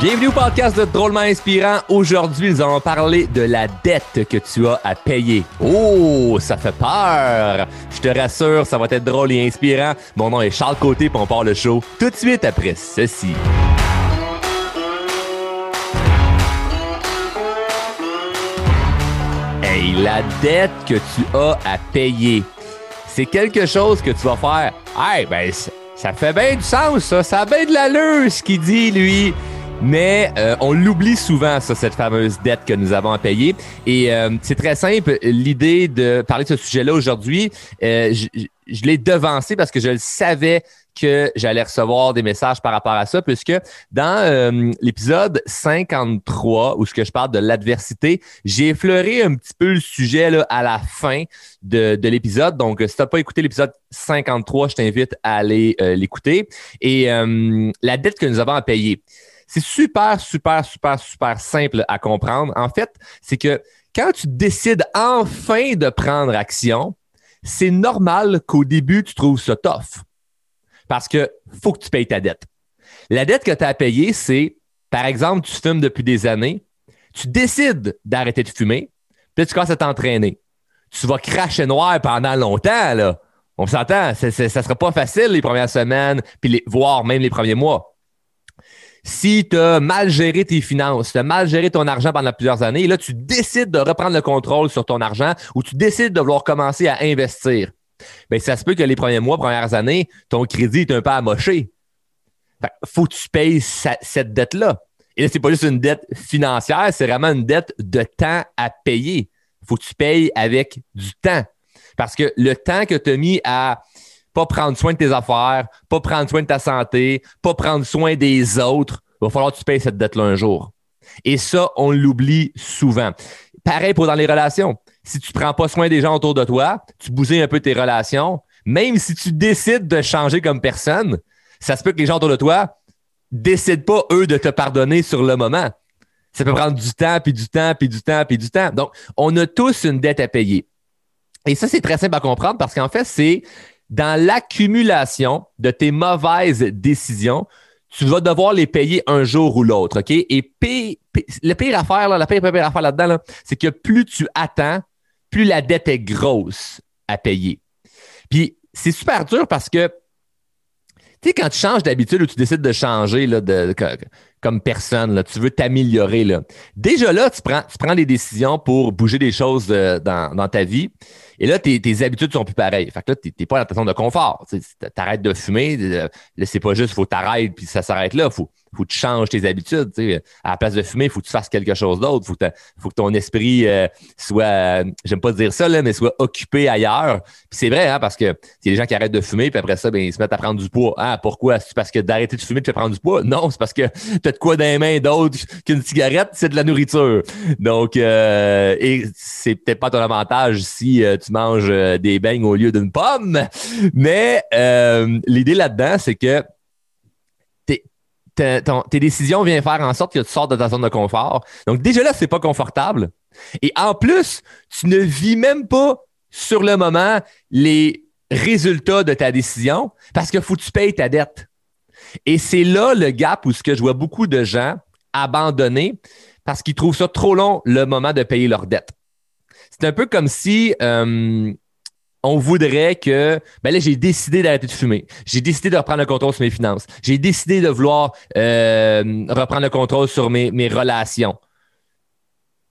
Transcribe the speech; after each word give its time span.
Bienvenue 0.00 0.28
au 0.28 0.32
podcast 0.32 0.76
de 0.76 0.84
Drôlement 0.84 1.18
Inspirant. 1.18 1.78
Aujourd'hui, 1.88 2.52
nous 2.52 2.62
allons 2.62 2.78
parler 2.78 3.26
de 3.26 3.42
la 3.42 3.66
dette 3.66 4.28
que 4.30 4.36
tu 4.36 4.64
as 4.68 4.80
à 4.84 4.94
payer. 4.94 5.42
Oh, 5.60 6.38
ça 6.38 6.56
fait 6.56 6.70
peur. 6.70 7.66
Je 7.90 8.00
te 8.00 8.16
rassure, 8.16 8.64
ça 8.64 8.78
va 8.78 8.86
être 8.88 9.02
drôle 9.02 9.32
et 9.32 9.44
inspirant. 9.44 9.94
Mon 10.14 10.30
nom 10.30 10.40
est 10.40 10.52
Charles 10.52 10.76
Côté, 10.76 11.08
puis 11.08 11.18
on 11.20 11.26
part 11.26 11.42
le 11.42 11.52
show 11.52 11.82
tout 11.98 12.10
de 12.10 12.14
suite 12.14 12.44
après 12.44 12.76
ceci. 12.76 13.32
Hey, 19.64 19.94
la 20.00 20.22
dette 20.40 20.70
que 20.86 20.94
tu 20.94 21.36
as 21.36 21.58
à 21.64 21.76
payer, 21.92 22.44
c'est 23.08 23.26
quelque 23.26 23.66
chose 23.66 24.00
que 24.00 24.12
tu 24.12 24.28
vas 24.28 24.36
faire. 24.36 24.72
Hey, 24.96 25.26
ben, 25.26 25.50
ça 25.96 26.12
fait 26.12 26.32
bien 26.32 26.54
du 26.54 26.62
sens, 26.62 27.02
ça. 27.02 27.24
Ça 27.24 27.40
a 27.40 27.44
bien 27.44 27.64
de 27.64 27.72
l'allure, 27.72 28.30
ce 28.30 28.44
qu'il 28.44 28.60
dit, 28.60 28.92
lui. 28.92 29.34
Mais 29.80 30.32
euh, 30.36 30.56
on 30.60 30.72
l'oublie 30.72 31.16
souvent, 31.16 31.60
ça, 31.60 31.74
cette 31.74 31.94
fameuse 31.94 32.38
dette 32.42 32.64
que 32.66 32.74
nous 32.74 32.92
avons 32.92 33.12
à 33.12 33.18
payer. 33.18 33.54
Et 33.86 34.12
euh, 34.12 34.30
c'est 34.42 34.56
très 34.56 34.74
simple. 34.74 35.18
L'idée 35.22 35.86
de 35.86 36.24
parler 36.26 36.44
de 36.44 36.48
ce 36.48 36.56
sujet-là 36.56 36.92
aujourd'hui, 36.92 37.50
euh, 37.82 38.12
je, 38.12 38.26
je 38.66 38.82
l'ai 38.82 38.98
devancé 38.98 39.54
parce 39.54 39.70
que 39.70 39.78
je 39.78 39.90
le 39.90 39.98
savais 39.98 40.64
que 41.00 41.30
j'allais 41.36 41.62
recevoir 41.62 42.12
des 42.12 42.24
messages 42.24 42.60
par 42.60 42.72
rapport 42.72 42.92
à 42.92 43.06
ça, 43.06 43.22
puisque 43.22 43.52
dans 43.92 44.74
l'épisode 44.80 45.40
53, 45.46 46.76
où 46.76 46.84
ce 46.84 46.92
que 46.92 47.04
je 47.04 47.12
parle 47.12 47.30
de 47.30 47.38
l'adversité, 47.38 48.20
j'ai 48.44 48.70
effleuré 48.70 49.22
un 49.22 49.36
petit 49.36 49.52
peu 49.56 49.74
le 49.74 49.80
sujet 49.80 50.28
là, 50.28 50.44
à 50.50 50.64
la 50.64 50.80
fin 50.80 51.22
de, 51.62 51.94
de 51.94 52.08
l'épisode. 52.08 52.56
Donc, 52.56 52.82
si 52.84 52.96
tu 52.96 53.00
n'as 53.00 53.06
pas 53.06 53.20
écouté 53.20 53.42
l'épisode 53.42 53.70
53, 53.92 54.70
je 54.70 54.74
t'invite 54.74 55.14
à 55.22 55.36
aller 55.36 55.76
l'écouter. 55.78 56.48
Et 56.80 57.06
la 57.06 57.96
dette 57.96 58.18
que 58.18 58.26
nous 58.26 58.40
avons 58.40 58.54
à 58.54 58.62
payer. 58.62 59.00
C'est 59.48 59.62
super, 59.62 60.20
super, 60.20 60.62
super, 60.62 61.00
super 61.00 61.40
simple 61.40 61.84
à 61.88 61.98
comprendre. 61.98 62.52
En 62.54 62.68
fait, 62.68 62.94
c'est 63.22 63.38
que 63.38 63.62
quand 63.96 64.12
tu 64.12 64.26
décides 64.28 64.84
enfin 64.94 65.72
de 65.74 65.88
prendre 65.88 66.34
action, 66.36 66.94
c'est 67.42 67.70
normal 67.70 68.42
qu'au 68.46 68.64
début, 68.64 69.02
tu 69.02 69.14
trouves 69.14 69.40
ça 69.40 69.56
tough. 69.56 70.02
Parce 70.86 71.08
que 71.08 71.30
faut 71.62 71.72
que 71.72 71.78
tu 71.78 71.88
payes 71.88 72.06
ta 72.06 72.20
dette. 72.20 72.42
La 73.08 73.24
dette 73.24 73.42
que 73.42 73.52
tu 73.52 73.64
as 73.64 73.68
à 73.68 73.74
payer, 73.74 74.12
c'est, 74.12 74.58
par 74.90 75.06
exemple, 75.06 75.46
tu 75.46 75.54
fumes 75.54 75.80
depuis 75.80 76.04
des 76.04 76.26
années, 76.26 76.62
tu 77.14 77.26
décides 77.26 77.98
d'arrêter 78.04 78.42
de 78.42 78.50
fumer, 78.50 78.90
puis 79.34 79.46
tu 79.46 79.54
commences 79.54 79.70
à 79.70 79.76
t'entraîner. 79.76 80.40
Tu 80.90 81.06
vas 81.06 81.18
cracher 81.18 81.64
noir 81.64 81.98
pendant 82.02 82.34
longtemps, 82.34 82.94
là. 82.94 83.20
On 83.56 83.66
s'entend, 83.66 84.14
ça 84.14 84.26
ne 84.26 84.48
sera 84.48 84.74
pas 84.74 84.92
facile 84.92 85.28
les 85.28 85.42
premières 85.42 85.70
semaines, 85.70 86.20
puis 86.40 86.62
voire 86.66 87.04
même 87.04 87.22
les 87.22 87.30
premiers 87.30 87.56
mois 87.56 87.87
si 89.08 89.48
tu 89.48 89.56
as 89.58 89.80
mal 89.80 90.10
géré 90.10 90.44
tes 90.44 90.60
finances, 90.60 91.12
tu 91.12 91.18
as 91.18 91.22
mal 91.22 91.48
géré 91.48 91.70
ton 91.70 91.86
argent 91.86 92.12
pendant 92.12 92.32
plusieurs 92.32 92.62
années, 92.62 92.84
et 92.84 92.86
là, 92.86 92.98
tu 92.98 93.14
décides 93.14 93.70
de 93.70 93.78
reprendre 93.78 94.14
le 94.14 94.20
contrôle 94.20 94.68
sur 94.68 94.84
ton 94.84 95.00
argent 95.00 95.32
ou 95.54 95.62
tu 95.62 95.76
décides 95.76 96.12
de 96.12 96.20
vouloir 96.20 96.44
commencer 96.44 96.88
à 96.88 96.98
investir, 97.02 97.72
bien, 98.30 98.38
ça 98.38 98.56
se 98.56 98.64
peut 98.64 98.74
que 98.74 98.82
les 98.82 98.96
premiers 98.96 99.20
mois, 99.20 99.38
premières 99.38 99.72
années, 99.72 100.08
ton 100.28 100.44
crédit 100.44 100.80
est 100.80 100.92
un 100.92 101.00
peu 101.00 101.10
amoché. 101.10 101.70
Fait, 102.60 102.70
faut 102.84 103.04
que 103.04 103.14
tu 103.14 103.28
payes 103.30 103.60
cette 103.60 104.32
dette-là. 104.32 104.78
Et 105.16 105.22
là, 105.22 105.28
c'est 105.32 105.40
pas 105.40 105.50
juste 105.50 105.64
une 105.64 105.80
dette 105.80 106.06
financière, 106.14 106.88
c'est 106.92 107.06
vraiment 107.06 107.28
une 107.28 107.44
dette 107.44 107.72
de 107.78 108.02
temps 108.02 108.44
à 108.56 108.70
payer. 108.84 109.30
faut 109.66 109.76
que 109.76 109.84
tu 109.84 109.94
payes 109.94 110.30
avec 110.34 110.80
du 110.94 111.12
temps. 111.14 111.44
Parce 111.96 112.14
que 112.14 112.32
le 112.36 112.54
temps 112.54 112.84
que 112.84 112.94
tu 112.94 113.10
as 113.10 113.16
mis 113.16 113.40
à 113.42 113.80
pas 114.34 114.46
prendre 114.46 114.76
soin 114.76 114.92
de 114.92 114.98
tes 114.98 115.12
affaires, 115.12 115.66
pas 115.88 116.00
prendre 116.00 116.28
soin 116.28 116.42
de 116.42 116.46
ta 116.46 116.58
santé, 116.58 117.22
pas 117.42 117.54
prendre 117.54 117.84
soin 117.84 118.14
des 118.14 118.58
autres, 118.58 119.02
il 119.20 119.24
va 119.24 119.30
falloir 119.30 119.52
que 119.52 119.58
tu 119.58 119.64
payes 119.64 119.80
cette 119.80 119.96
dette-là 119.96 120.24
un 120.24 120.36
jour. 120.36 120.72
Et 121.24 121.36
ça, 121.36 121.70
on 121.76 121.90
l'oublie 121.90 122.52
souvent. 122.56 123.12
Pareil 123.64 123.94
pour 123.94 124.06
dans 124.06 124.14
les 124.14 124.26
relations. 124.26 124.76
Si 125.02 125.18
tu 125.18 125.32
prends 125.32 125.54
pas 125.54 125.68
soin 125.68 125.88
des 125.88 126.00
gens 126.00 126.14
autour 126.14 126.34
de 126.34 126.44
toi, 126.44 126.84
tu 126.98 127.10
bousilles 127.10 127.42
un 127.42 127.48
peu 127.48 127.60
tes 127.60 127.72
relations, 127.72 128.40
même 128.64 128.98
si 128.98 129.14
tu 129.14 129.32
décides 129.32 129.88
de 129.88 130.02
changer 130.02 130.40
comme 130.40 130.60
personne, 130.60 131.18
ça 131.60 131.76
se 131.76 131.82
peut 131.82 131.92
que 131.92 131.98
les 131.98 132.06
gens 132.06 132.16
autour 132.16 132.28
de 132.28 132.36
toi 132.36 132.78
décident 133.30 133.82
pas, 133.82 134.14
eux, 134.14 134.26
de 134.26 134.36
te 134.38 134.48
pardonner 134.48 135.02
sur 135.02 135.22
le 135.22 135.36
moment. 135.36 135.70
Ça 136.32 136.44
peut 136.44 136.54
prendre 136.54 136.78
du 136.78 136.92
temps, 136.92 137.18
puis 137.22 137.32
du 137.32 137.48
temps, 137.48 137.74
puis 137.78 137.88
du 137.88 138.02
temps, 138.02 138.24
puis 138.26 138.38
du 138.38 138.50
temps. 138.50 138.70
Donc, 138.70 138.92
on 139.16 139.34
a 139.36 139.46
tous 139.46 139.84
une 139.84 140.00
dette 140.00 140.20
à 140.20 140.28
payer. 140.28 140.68
Et 141.46 141.54
ça, 141.54 141.66
c'est 141.68 141.80
très 141.80 141.98
simple 141.98 142.14
à 142.14 142.20
comprendre 142.20 142.58
parce 142.58 142.74
qu'en 142.74 142.88
fait, 142.88 143.04
c'est 143.04 143.42
dans 143.90 144.20
l'accumulation 144.20 145.44
de 145.58 145.70
tes 145.70 145.90
mauvaises 145.90 146.60
décisions, 146.60 147.46
tu 147.98 148.04
vas 148.04 148.20
devoir 148.20 148.52
les 148.52 148.68
payer 148.68 149.02
un 149.08 149.24
jour 149.24 149.56
ou 149.56 149.64
l'autre, 149.64 149.98
OK? 149.98 150.12
Et 150.12 150.54
le 151.42 151.54
pire 151.54 151.76
affaire, 151.76 152.08
là, 152.08 152.16
la 152.16 152.28
pire, 152.28 152.40
pire 152.40 152.64
affaire 152.64 152.82
là-dedans, 152.82 153.18
c'est 153.44 153.56
que 153.56 153.66
plus 153.66 154.04
tu 154.04 154.28
attends, 154.36 154.80
plus 155.30 155.42
la 155.42 155.62
dette 155.62 155.88
est 155.88 155.98
grosse 155.98 156.80
à 157.08 157.18
payer. 157.18 157.60
Puis 158.30 158.56
c'est 158.72 158.92
super 158.92 159.24
dur 159.24 159.48
parce 159.48 159.68
que, 159.68 159.88
tu 161.20 161.30
sais, 161.30 161.32
quand 161.32 161.48
tu 161.48 161.58
changes 161.58 161.82
d'habitude 161.82 162.22
ou 162.22 162.26
tu 162.26 162.36
décides 162.36 162.62
de 162.62 162.70
changer 162.70 163.26
là, 163.26 163.40
de, 163.40 163.74
comme 164.40 164.60
personne, 164.60 165.16
là, 165.16 165.24
tu 165.24 165.40
veux 165.40 165.50
t'améliorer, 165.50 166.24
déjà 166.76 167.12
là, 167.12 167.30
tu 167.30 167.42
prends, 167.42 167.62
tu 167.62 167.78
prends 167.78 167.96
des 167.96 168.06
décisions 168.06 168.60
pour 168.60 168.92
bouger 168.92 169.18
des 169.18 169.32
choses 169.32 169.66
euh, 169.70 169.98
dans, 169.98 170.36
dans 170.36 170.46
ta 170.46 170.62
vie. 170.62 170.90
Et 171.38 171.46
là, 171.46 171.58
tes, 171.58 171.80
tes 171.80 172.02
habitudes 172.02 172.32
sont 172.32 172.44
plus 172.44 172.54
pareilles. 172.54 172.90
Fait 172.90 173.02
que 173.02 173.12
là, 173.12 173.16
t'es, 173.16 173.30
t'es 173.30 173.46
pas 173.46 173.60
dans 173.60 173.64
ta 173.64 173.74
zone 173.74 173.86
de 173.86 173.92
confort. 173.92 174.46
Tu 174.48 174.60
t'arrêtes 174.94 175.22
de 175.22 175.34
fumer. 175.34 175.76
Là, 175.76 176.08
c'est 176.44 176.60
pas 176.60 176.74
juste, 176.74 176.94
faut 176.94 177.06
t'arrêter 177.06 177.28
puis 177.50 177.66
ça 177.66 177.82
s'arrête 177.82 178.14
là. 178.14 178.30
Faut, 178.30 178.50
faut 178.74 178.82
que 178.82 178.88
tu 178.88 178.98
changes 178.98 179.28
tes 179.28 179.46
habitudes. 179.46 179.90
sais. 179.94 180.22
À 180.44 180.50
la 180.50 180.56
place 180.56 180.74
de 180.74 180.82
fumer, 180.82 181.08
faut 181.08 181.20
que 181.20 181.26
tu 181.26 181.32
fasses 181.32 181.48
quelque 181.48 181.74
chose 181.74 182.00
d'autre. 182.00 182.26
Faut, 182.26 182.34
que 182.34 182.46
faut 182.78 182.88
que 182.88 182.94
ton 182.94 183.12
esprit 183.14 183.66
euh, 183.66 183.86
soit, 184.16 184.44
euh, 184.44 184.84
j'aime 185.04 185.20
pas 185.20 185.32
dire 185.32 185.52
ça, 185.52 185.68
là, 185.68 185.82
mais 185.82 185.92
soit 185.92 186.14
occupé 186.18 186.68
ailleurs. 186.68 187.22
Puis 187.22 187.58
c'est 187.58 187.70
vrai, 187.70 187.88
hein, 187.88 187.98
parce 187.98 188.16
que 188.16 188.24
y 188.24 188.28
a 188.28 188.34
des 188.64 188.76
gens 188.76 188.86
qui 188.86 188.94
arrêtent 188.94 189.12
de 189.12 189.20
fumer, 189.20 189.50
puis 189.50 189.58
après 189.58 189.76
ça, 189.76 189.90
ben, 189.90 190.02
ils 190.02 190.12
se 190.12 190.18
mettent 190.18 190.32
à 190.32 190.38
prendre 190.38 190.60
du 190.60 190.68
poids. 190.68 190.94
Ah, 190.96 191.18
pourquoi? 191.20 191.60
C'est 191.60 191.74
parce 191.74 191.90
que 191.90 191.98
d'arrêter 192.00 192.36
de 192.36 192.42
fumer, 192.42 192.60
tu 192.60 192.66
fais 192.66 192.72
prendre 192.72 192.94
du 192.94 193.00
poids? 193.00 193.22
Non, 193.22 193.50
c'est 193.50 193.58
parce 193.58 193.72
que 193.72 193.88
t'as 194.22 194.32
de 194.32 194.38
quoi 194.38 194.56
dans 194.56 194.64
les 194.64 194.78
mains 194.78 194.98
d'autre 194.98 195.38
qu'une 195.64 195.82
cigarette, 195.82 196.30
c'est 196.32 196.48
de 196.48 196.56
la 196.56 196.64
nourriture. 196.64 197.22
Donc, 197.58 197.96
euh, 197.96 198.76
et 198.78 199.04
c'est 199.14 199.54
peut-être 199.54 199.80
pas 199.80 199.90
ton 199.90 199.98
avantage 199.98 200.62
si 200.62 201.04
euh, 201.04 201.16
tu 201.28 201.32
manges 201.32 201.68
des 202.00 202.18
beignes 202.18 202.44
au 202.44 202.54
lieu 202.54 202.72
d'une 202.72 202.90
pomme. 202.90 203.46
Mais 203.94 204.42
l'idée 205.26 205.54
là-dedans, 205.54 205.96
c'est 205.98 206.14
que 206.14 206.42
tes 208.34 209.00
décisions 209.00 209.42
viennent 209.42 209.62
faire 209.62 209.80
en 209.80 209.92
sorte 209.94 210.12
que 210.12 210.20
tu 210.20 210.28
sors 210.28 210.48
de 210.48 210.56
ta 210.56 210.68
zone 210.68 210.82
de 210.82 210.88
confort. 210.88 211.44
Donc, 211.66 211.82
déjà 211.82 212.02
là, 212.02 212.12
c'est 212.14 212.28
pas 212.28 212.40
confortable. 212.40 213.10
Et 213.62 213.72
en 213.76 213.94
plus, 213.94 214.42
tu 214.70 214.86
ne 214.86 214.98
vis 214.98 215.36
même 215.36 215.66
pas 215.66 215.96
sur 216.30 216.62
le 216.62 216.76
moment 216.76 217.18
les 217.50 218.04
résultats 218.30 219.04
de 219.04 219.14
ta 219.14 219.32
décision 219.32 219.90
parce 220.14 220.30
qu'il 220.30 220.40
faut 220.40 220.54
que 220.54 220.62
tu 220.62 220.70
payes 220.70 220.94
ta 220.94 221.08
dette. 221.08 221.48
Et 222.26 222.38
c'est 222.38 222.64
là 222.64 222.94
le 222.94 223.10
gap 223.10 223.44
où 223.44 223.52
ce 223.52 223.62
que 223.62 223.74
je 223.74 223.80
vois 223.80 223.92
beaucoup 223.92 224.26
de 224.26 224.44
gens 224.44 224.76
abandonner 225.12 226.00
parce 226.44 226.62
qu'ils 226.62 226.74
trouvent 226.74 226.96
ça 226.96 227.08
trop 227.08 227.34
long 227.34 227.60
le 227.64 227.86
moment 227.86 228.12
de 228.12 228.22
payer 228.22 228.46
leur 228.46 228.66
dette. 228.66 228.90
C'est 229.70 229.86
un 229.86 229.92
peu 229.92 230.06
comme 230.06 230.28
si 230.28 230.74
euh, 230.82 231.52
on 232.22 232.38
voudrait 232.38 232.96
que, 232.96 233.40
ben 233.62 233.72
là, 233.72 233.78
j'ai 233.78 233.96
décidé 233.96 234.42
d'arrêter 234.42 234.66
de 234.66 234.72
fumer. 234.72 235.06
J'ai 235.24 235.40
décidé 235.40 235.70
de 235.70 235.76
reprendre 235.76 236.00
le 236.00 236.06
contrôle 236.06 236.32
sur 236.32 236.42
mes 236.42 236.50
finances. 236.50 236.86
J'ai 237.02 237.18
décidé 237.18 237.60
de 237.60 237.68
vouloir 237.68 238.12
euh, 238.36 239.24
reprendre 239.28 239.62
le 239.62 239.70
contrôle 239.70 240.08
sur 240.08 240.30
mes, 240.30 240.68
relations. 240.68 241.36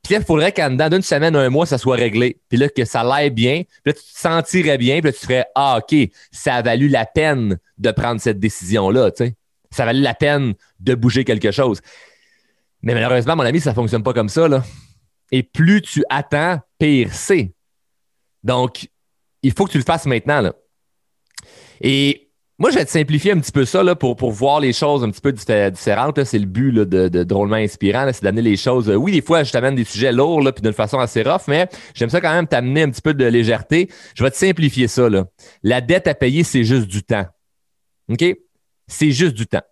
Puis 0.03 0.13
là, 0.13 0.19
il 0.21 0.25
faudrait 0.25 0.51
qu'en 0.51 0.69
dedans 0.69 0.89
d'une 0.89 1.01
semaine, 1.01 1.35
un 1.35 1.49
mois, 1.49 1.65
ça 1.65 1.77
soit 1.77 1.95
réglé. 1.95 2.39
Puis 2.49 2.57
là, 2.57 2.69
que 2.69 2.85
ça 2.85 3.03
l'aille 3.03 3.29
bien. 3.29 3.63
Puis 3.63 3.81
là, 3.87 3.93
tu 3.93 3.99
te 3.99 4.19
sentirais 4.19 4.77
bien. 4.77 4.99
Puis 4.99 5.11
là, 5.11 5.13
tu 5.13 5.25
ferais, 5.25 5.45
ah, 5.55 5.79
OK, 5.79 5.97
ça 6.31 6.55
a 6.55 6.61
valu 6.61 6.87
la 6.87 7.05
peine 7.05 7.57
de 7.77 7.91
prendre 7.91 8.21
cette 8.21 8.39
décision-là. 8.39 9.11
Ça 9.71 9.83
a 9.83 9.85
valu 9.87 10.01
la 10.01 10.13
peine 10.13 10.53
de 10.79 10.95
bouger 10.95 11.23
quelque 11.23 11.51
chose. 11.51 11.81
Mais 12.81 12.93
malheureusement, 12.93 13.35
mon 13.35 13.43
ami, 13.43 13.59
ça 13.59 13.73
fonctionne 13.73 14.03
pas 14.03 14.13
comme 14.13 14.29
ça, 14.29 14.47
là. 14.47 14.63
Et 15.31 15.43
plus 15.43 15.81
tu 15.81 16.03
attends, 16.09 16.59
pire 16.79 17.13
c'est. 17.13 17.53
Donc, 18.43 18.89
il 19.43 19.53
faut 19.53 19.65
que 19.65 19.71
tu 19.71 19.77
le 19.77 19.83
fasses 19.83 20.05
maintenant. 20.05 20.41
Là. 20.41 20.53
Et 21.81 22.27
moi, 22.59 22.71
je 22.71 22.75
vais 22.75 22.85
te 22.85 22.89
simplifier 22.89 23.33
un 23.33 23.39
petit 23.39 23.51
peu 23.51 23.65
ça 23.65 23.83
là, 23.83 23.95
pour, 23.95 24.15
voir 24.31 24.59
les 24.59 24.73
choses 24.73 25.03
un 25.03 25.11
petit 25.11 25.21
peu 25.21 25.31
différentes. 25.31 26.23
C'est 26.23 26.39
le 26.39 26.45
but 26.45 26.71
de, 26.73 27.23
drôlement 27.23 27.57
inspirant, 27.57 28.09
c'est 28.11 28.23
d'amener 28.23 28.41
les 28.41 28.57
choses. 28.57 28.89
Oui, 28.89 29.11
des 29.11 29.21
fois, 29.21 29.43
je 29.43 29.51
t'amène 29.51 29.75
des 29.75 29.83
sujets 29.83 30.11
lourds 30.11 30.41
puis 30.53 30.63
d'une 30.63 30.73
façon 30.73 30.97
assez 30.97 31.21
rough, 31.21 31.43
mais 31.47 31.69
j'aime 31.93 32.09
ça 32.09 32.19
quand 32.19 32.33
même 32.33 32.47
t'amener 32.47 32.83
un 32.83 32.89
petit 32.89 33.01
peu 33.01 33.13
de 33.13 33.25
légèreté. 33.25 33.89
Je 34.15 34.23
vais 34.23 34.31
te 34.31 34.37
simplifier 34.37 34.87
ça. 34.87 35.07
Là. 35.07 35.25
La 35.61 35.81
dette 35.81 36.07
à 36.07 36.15
payer, 36.15 36.43
c'est 36.43 36.63
juste 36.63 36.87
du 36.87 37.03
temps. 37.03 37.27
OK? 38.09 38.25
C'est 38.87 39.11
juste 39.11 39.35
du 39.35 39.45
temps. 39.45 39.63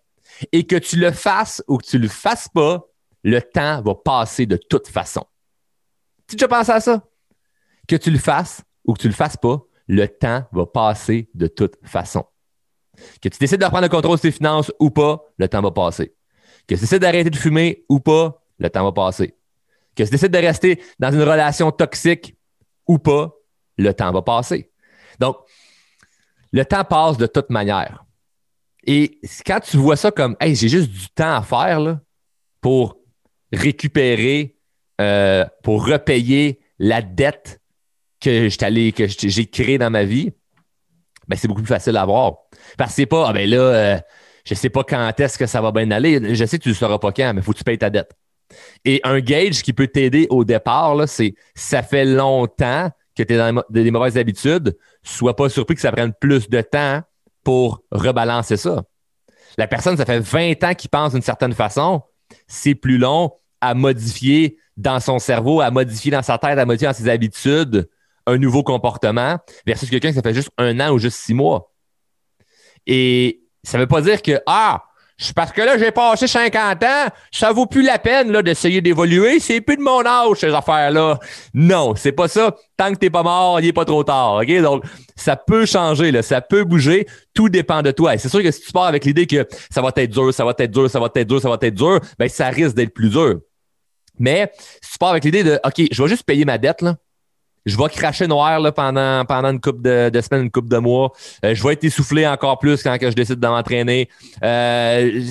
Et 0.51 0.65
que 0.65 0.75
tu 0.75 0.97
le 0.97 1.11
fasses 1.11 1.63
ou 1.67 1.77
que 1.77 1.87
tu 1.87 1.97
le 1.97 2.09
fasses 2.09 2.49
pas, 2.53 2.85
le 3.23 3.41
temps 3.41 3.81
va 3.81 3.95
passer 3.95 4.45
de 4.45 4.57
toute 4.57 4.87
façon. 4.87 5.23
Tu 6.27 6.35
déjà 6.35 6.47
pensé 6.47 6.71
à 6.71 6.79
ça? 6.79 7.03
Que 7.87 7.95
tu 7.95 8.11
le 8.11 8.17
fasses 8.17 8.63
ou 8.85 8.93
que 8.93 9.01
tu 9.01 9.07
le 9.07 9.13
fasses 9.13 9.37
pas, 9.37 9.61
le 9.87 10.07
temps 10.07 10.45
va 10.51 10.65
passer 10.65 11.29
de 11.33 11.47
toute 11.47 11.75
façon. 11.83 12.25
Que 13.21 13.29
tu 13.29 13.37
décides 13.39 13.59
de 13.59 13.65
reprendre 13.65 13.83
le 13.83 13.89
contrôle 13.89 14.17
de 14.17 14.21
tes 14.21 14.31
finances 14.31 14.71
ou 14.79 14.89
pas, 14.89 15.23
le 15.37 15.47
temps 15.47 15.61
va 15.61 15.71
passer. 15.71 16.15
Que 16.67 16.75
tu 16.75 16.81
décides 16.81 17.01
d'arrêter 17.01 17.29
de 17.29 17.35
fumer 17.35 17.85
ou 17.89 17.99
pas, 17.99 18.41
le 18.57 18.69
temps 18.69 18.83
va 18.83 18.91
passer. 18.91 19.35
Que 19.95 20.03
tu 20.03 20.09
décides 20.09 20.31
de 20.31 20.37
rester 20.37 20.81
dans 20.99 21.11
une 21.11 21.21
relation 21.21 21.71
toxique 21.71 22.37
ou 22.87 22.97
pas, 22.97 23.33
le 23.77 23.93
temps 23.93 24.11
va 24.11 24.21
passer. 24.21 24.71
Donc, 25.19 25.37
le 26.51 26.63
temps 26.65 26.83
passe 26.83 27.17
de 27.17 27.27
toute 27.27 27.49
manière. 27.49 28.05
Et 28.85 29.19
quand 29.45 29.59
tu 29.59 29.77
vois 29.77 29.95
ça 29.95 30.11
comme, 30.11 30.35
hey, 30.39 30.55
j'ai 30.55 30.69
juste 30.69 30.89
du 30.89 31.09
temps 31.09 31.35
à 31.35 31.41
faire 31.41 31.79
là, 31.79 32.01
pour 32.61 32.97
récupérer, 33.51 34.54
euh, 35.01 35.45
pour 35.63 35.87
repayer 35.87 36.59
la 36.79 37.01
dette 37.01 37.61
que 38.19 38.49
j'ai 38.49 39.45
créée 39.45 39.77
dans 39.77 39.89
ma 39.89 40.03
vie, 40.03 40.31
ben, 41.27 41.35
c'est 41.35 41.47
beaucoup 41.47 41.61
plus 41.61 41.73
facile 41.73 41.97
à 41.97 42.05
voir. 42.05 42.35
Parce 42.77 42.91
que 42.91 42.95
c'est 42.95 43.05
pas, 43.05 43.27
ah 43.29 43.33
ben 43.33 43.49
là, 43.49 43.57
euh, 43.57 43.99
je 44.45 44.53
sais 44.53 44.69
pas 44.69 44.83
quand 44.83 45.19
est-ce 45.19 45.37
que 45.37 45.45
ça 45.45 45.61
va 45.61 45.71
bien 45.71 45.89
aller. 45.91 46.35
Je 46.35 46.45
sais 46.45 46.57
que 46.57 46.63
tu 46.63 46.69
ne 46.69 46.73
sauras 46.73 46.99
pas 46.99 47.11
quand, 47.11 47.33
mais 47.33 47.41
il 47.41 47.43
faut 47.43 47.51
que 47.51 47.57
tu 47.57 47.63
payes 47.63 47.77
ta 47.77 47.89
dette. 47.89 48.11
Et 48.83 49.01
un 49.03 49.19
gauge 49.19 49.63
qui 49.63 49.73
peut 49.73 49.87
t'aider 49.87 50.27
au 50.29 50.43
départ, 50.43 51.07
c'est 51.07 51.33
ça 51.55 51.81
fait 51.81 52.05
longtemps 52.05 52.91
que 53.15 53.23
tu 53.23 53.33
es 53.33 53.37
dans 53.37 53.63
des 53.69 53.89
mauvaises 53.91 54.17
habitudes, 54.17 54.77
sois 55.03 55.35
pas 55.35 55.49
surpris 55.49 55.75
que 55.75 55.81
ça 55.81 55.91
prenne 55.91 56.13
plus 56.19 56.49
de 56.49 56.61
temps 56.61 57.01
pour 57.43 57.81
rebalancer 57.91 58.57
ça. 58.57 58.83
La 59.57 59.67
personne, 59.67 59.97
ça 59.97 60.05
fait 60.05 60.19
20 60.19 60.63
ans 60.63 60.73
qu'il 60.73 60.89
pense 60.89 61.13
d'une 61.13 61.21
certaine 61.21 61.53
façon, 61.53 62.01
c'est 62.47 62.75
plus 62.75 62.97
long 62.97 63.31
à 63.61 63.73
modifier 63.73 64.57
dans 64.77 64.99
son 64.99 65.19
cerveau, 65.19 65.61
à 65.61 65.71
modifier 65.71 66.11
dans 66.11 66.21
sa 66.21 66.37
tête, 66.37 66.57
à 66.57 66.65
modifier 66.65 66.87
dans 66.87 66.93
ses 66.93 67.09
habitudes 67.09 67.89
un 68.27 68.37
nouveau 68.37 68.63
comportement 68.63 69.37
versus 69.65 69.89
quelqu'un 69.89 70.09
qui 70.09 70.15
ça 70.15 70.21
fait 70.21 70.33
juste 70.33 70.49
un 70.57 70.79
an 70.79 70.91
ou 70.91 70.99
juste 70.99 71.17
six 71.17 71.33
mois. 71.33 71.71
Et 72.87 73.41
ça 73.63 73.77
ne 73.77 73.83
veut 73.83 73.87
pas 73.87 74.01
dire 74.01 74.21
que, 74.21 74.39
ah, 74.45 74.83
parce 75.33 75.51
que 75.53 75.61
là, 75.61 75.77
j'ai 75.77 75.91
passé 75.91 76.27
50 76.27 76.83
ans, 76.83 77.07
ça 77.31 77.51
vaut 77.53 77.65
plus 77.65 77.83
la 77.83 77.97
peine 77.99 78.41
d'essayer 78.41 78.81
d'évoluer. 78.81 79.39
C'est 79.39 79.61
plus 79.61 79.77
de 79.77 79.81
mon 79.81 80.05
âge, 80.05 80.37
ces 80.37 80.53
affaires-là. 80.53 81.19
Non, 81.53 81.95
c'est 81.95 82.11
pas 82.11 82.27
ça. 82.27 82.53
Tant 82.75 82.91
que 82.91 82.97
t'es 82.97 83.09
pas 83.09 83.23
mort, 83.23 83.59
il 83.61 83.67
est 83.67 83.73
pas 83.73 83.85
trop 83.85 84.03
tard. 84.03 84.41
Donc, 84.45 84.83
ça 85.15 85.37
peut 85.37 85.65
changer, 85.65 86.11
là, 86.11 86.21
ça 86.21 86.41
peut 86.41 86.65
bouger. 86.65 87.07
Tout 87.33 87.47
dépend 87.47 87.81
de 87.81 87.91
toi. 87.91 88.15
Et 88.15 88.17
c'est 88.17 88.27
sûr 88.27 88.43
que 88.43 88.51
si 88.51 88.61
tu 88.61 88.71
pars 88.73 88.85
avec 88.85 89.05
l'idée 89.05 89.25
que 89.25 89.47
ça 89.71 89.81
va 89.81 89.91
être 89.95 90.11
dur, 90.11 90.33
ça 90.33 90.43
va 90.43 90.53
être 90.57 90.71
dur, 90.71 90.89
ça 90.89 90.99
va 90.99 91.07
être 91.15 91.27
dur, 91.27 91.41
ça 91.41 91.49
va 91.49 91.57
être 91.61 91.73
dur, 91.73 91.99
ben 92.19 92.27
ça 92.27 92.49
risque 92.49 92.75
d'être 92.75 92.93
plus 92.93 93.09
dur. 93.09 93.39
Mais 94.19 94.51
si 94.81 94.91
tu 94.93 94.97
pars 94.97 95.09
avec 95.09 95.23
l'idée 95.23 95.43
de 95.43 95.59
OK, 95.63 95.87
je 95.91 96.01
vais 96.01 96.09
juste 96.09 96.23
payer 96.23 96.45
ma 96.45 96.57
dette, 96.57 96.81
là, 96.81 96.95
je 97.65 97.77
vais 97.77 97.89
cracher 97.89 98.27
noir 98.27 98.59
là, 98.59 98.71
pendant, 98.71 99.25
pendant 99.25 99.49
une 99.49 99.59
coupe 99.59 99.81
de, 99.81 100.21
semaines, 100.21 100.43
une 100.43 100.51
coupe 100.51 100.69
de 100.69 100.77
mois. 100.77 101.11
Euh, 101.43 101.55
je 101.55 101.63
vais 101.63 101.73
être 101.73 101.83
essoufflé 101.83 102.27
encore 102.27 102.59
plus 102.59 102.83
quand 102.83 102.97
que 102.97 103.09
je 103.09 103.15
décide 103.15 103.39
de 103.39 103.47
m'entraîner. 103.47 104.07
Euh, 104.43 105.21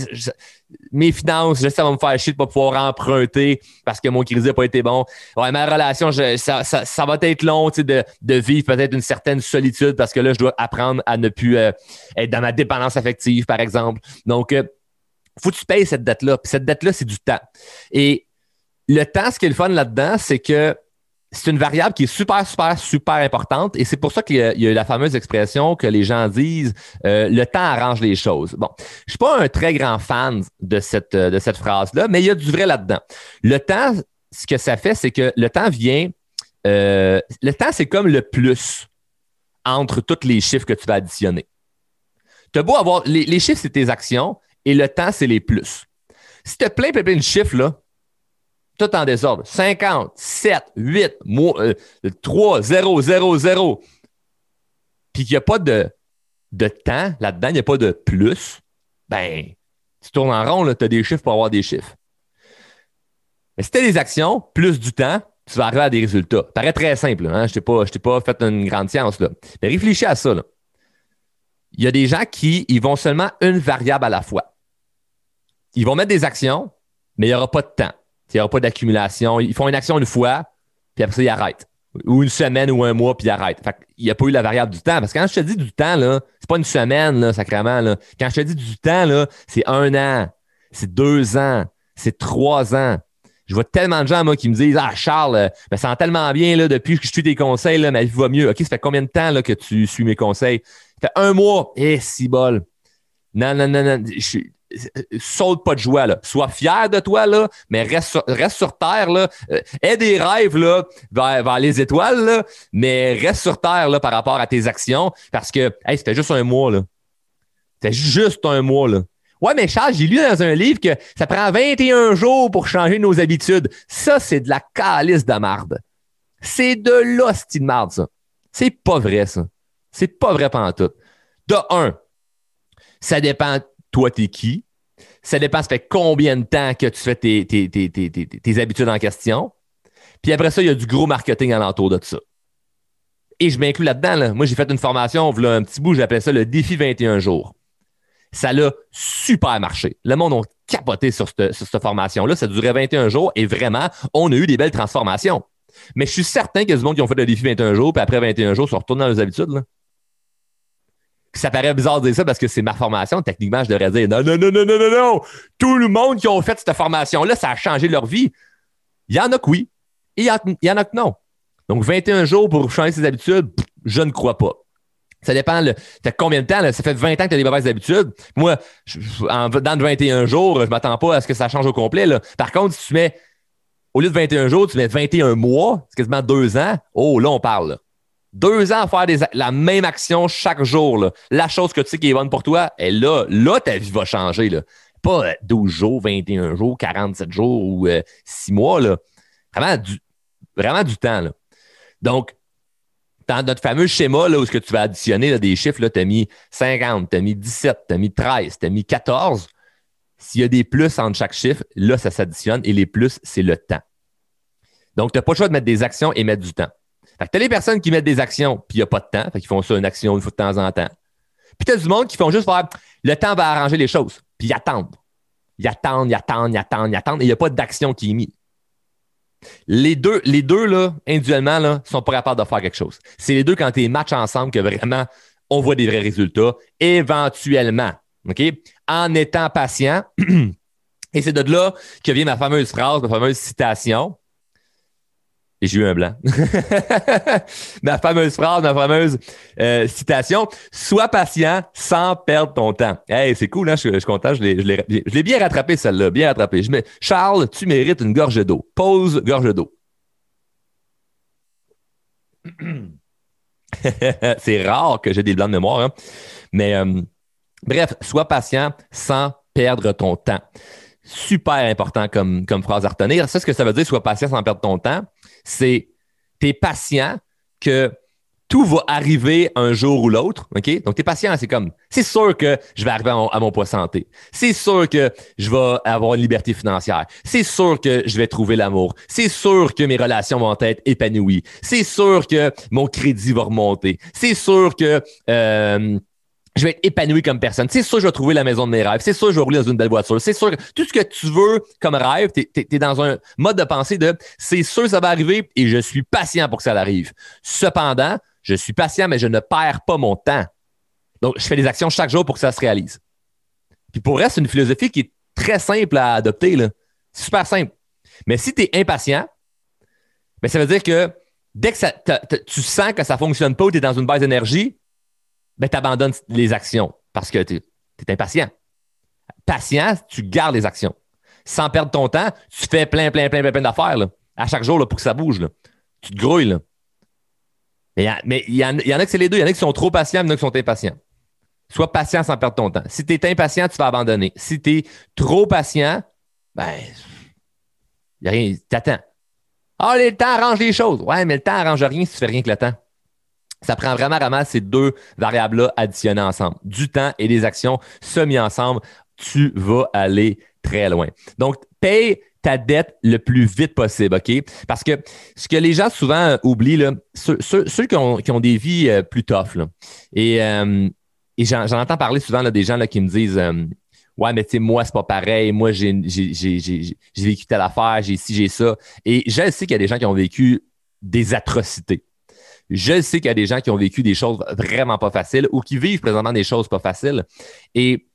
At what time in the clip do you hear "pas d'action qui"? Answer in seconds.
227.37-228.11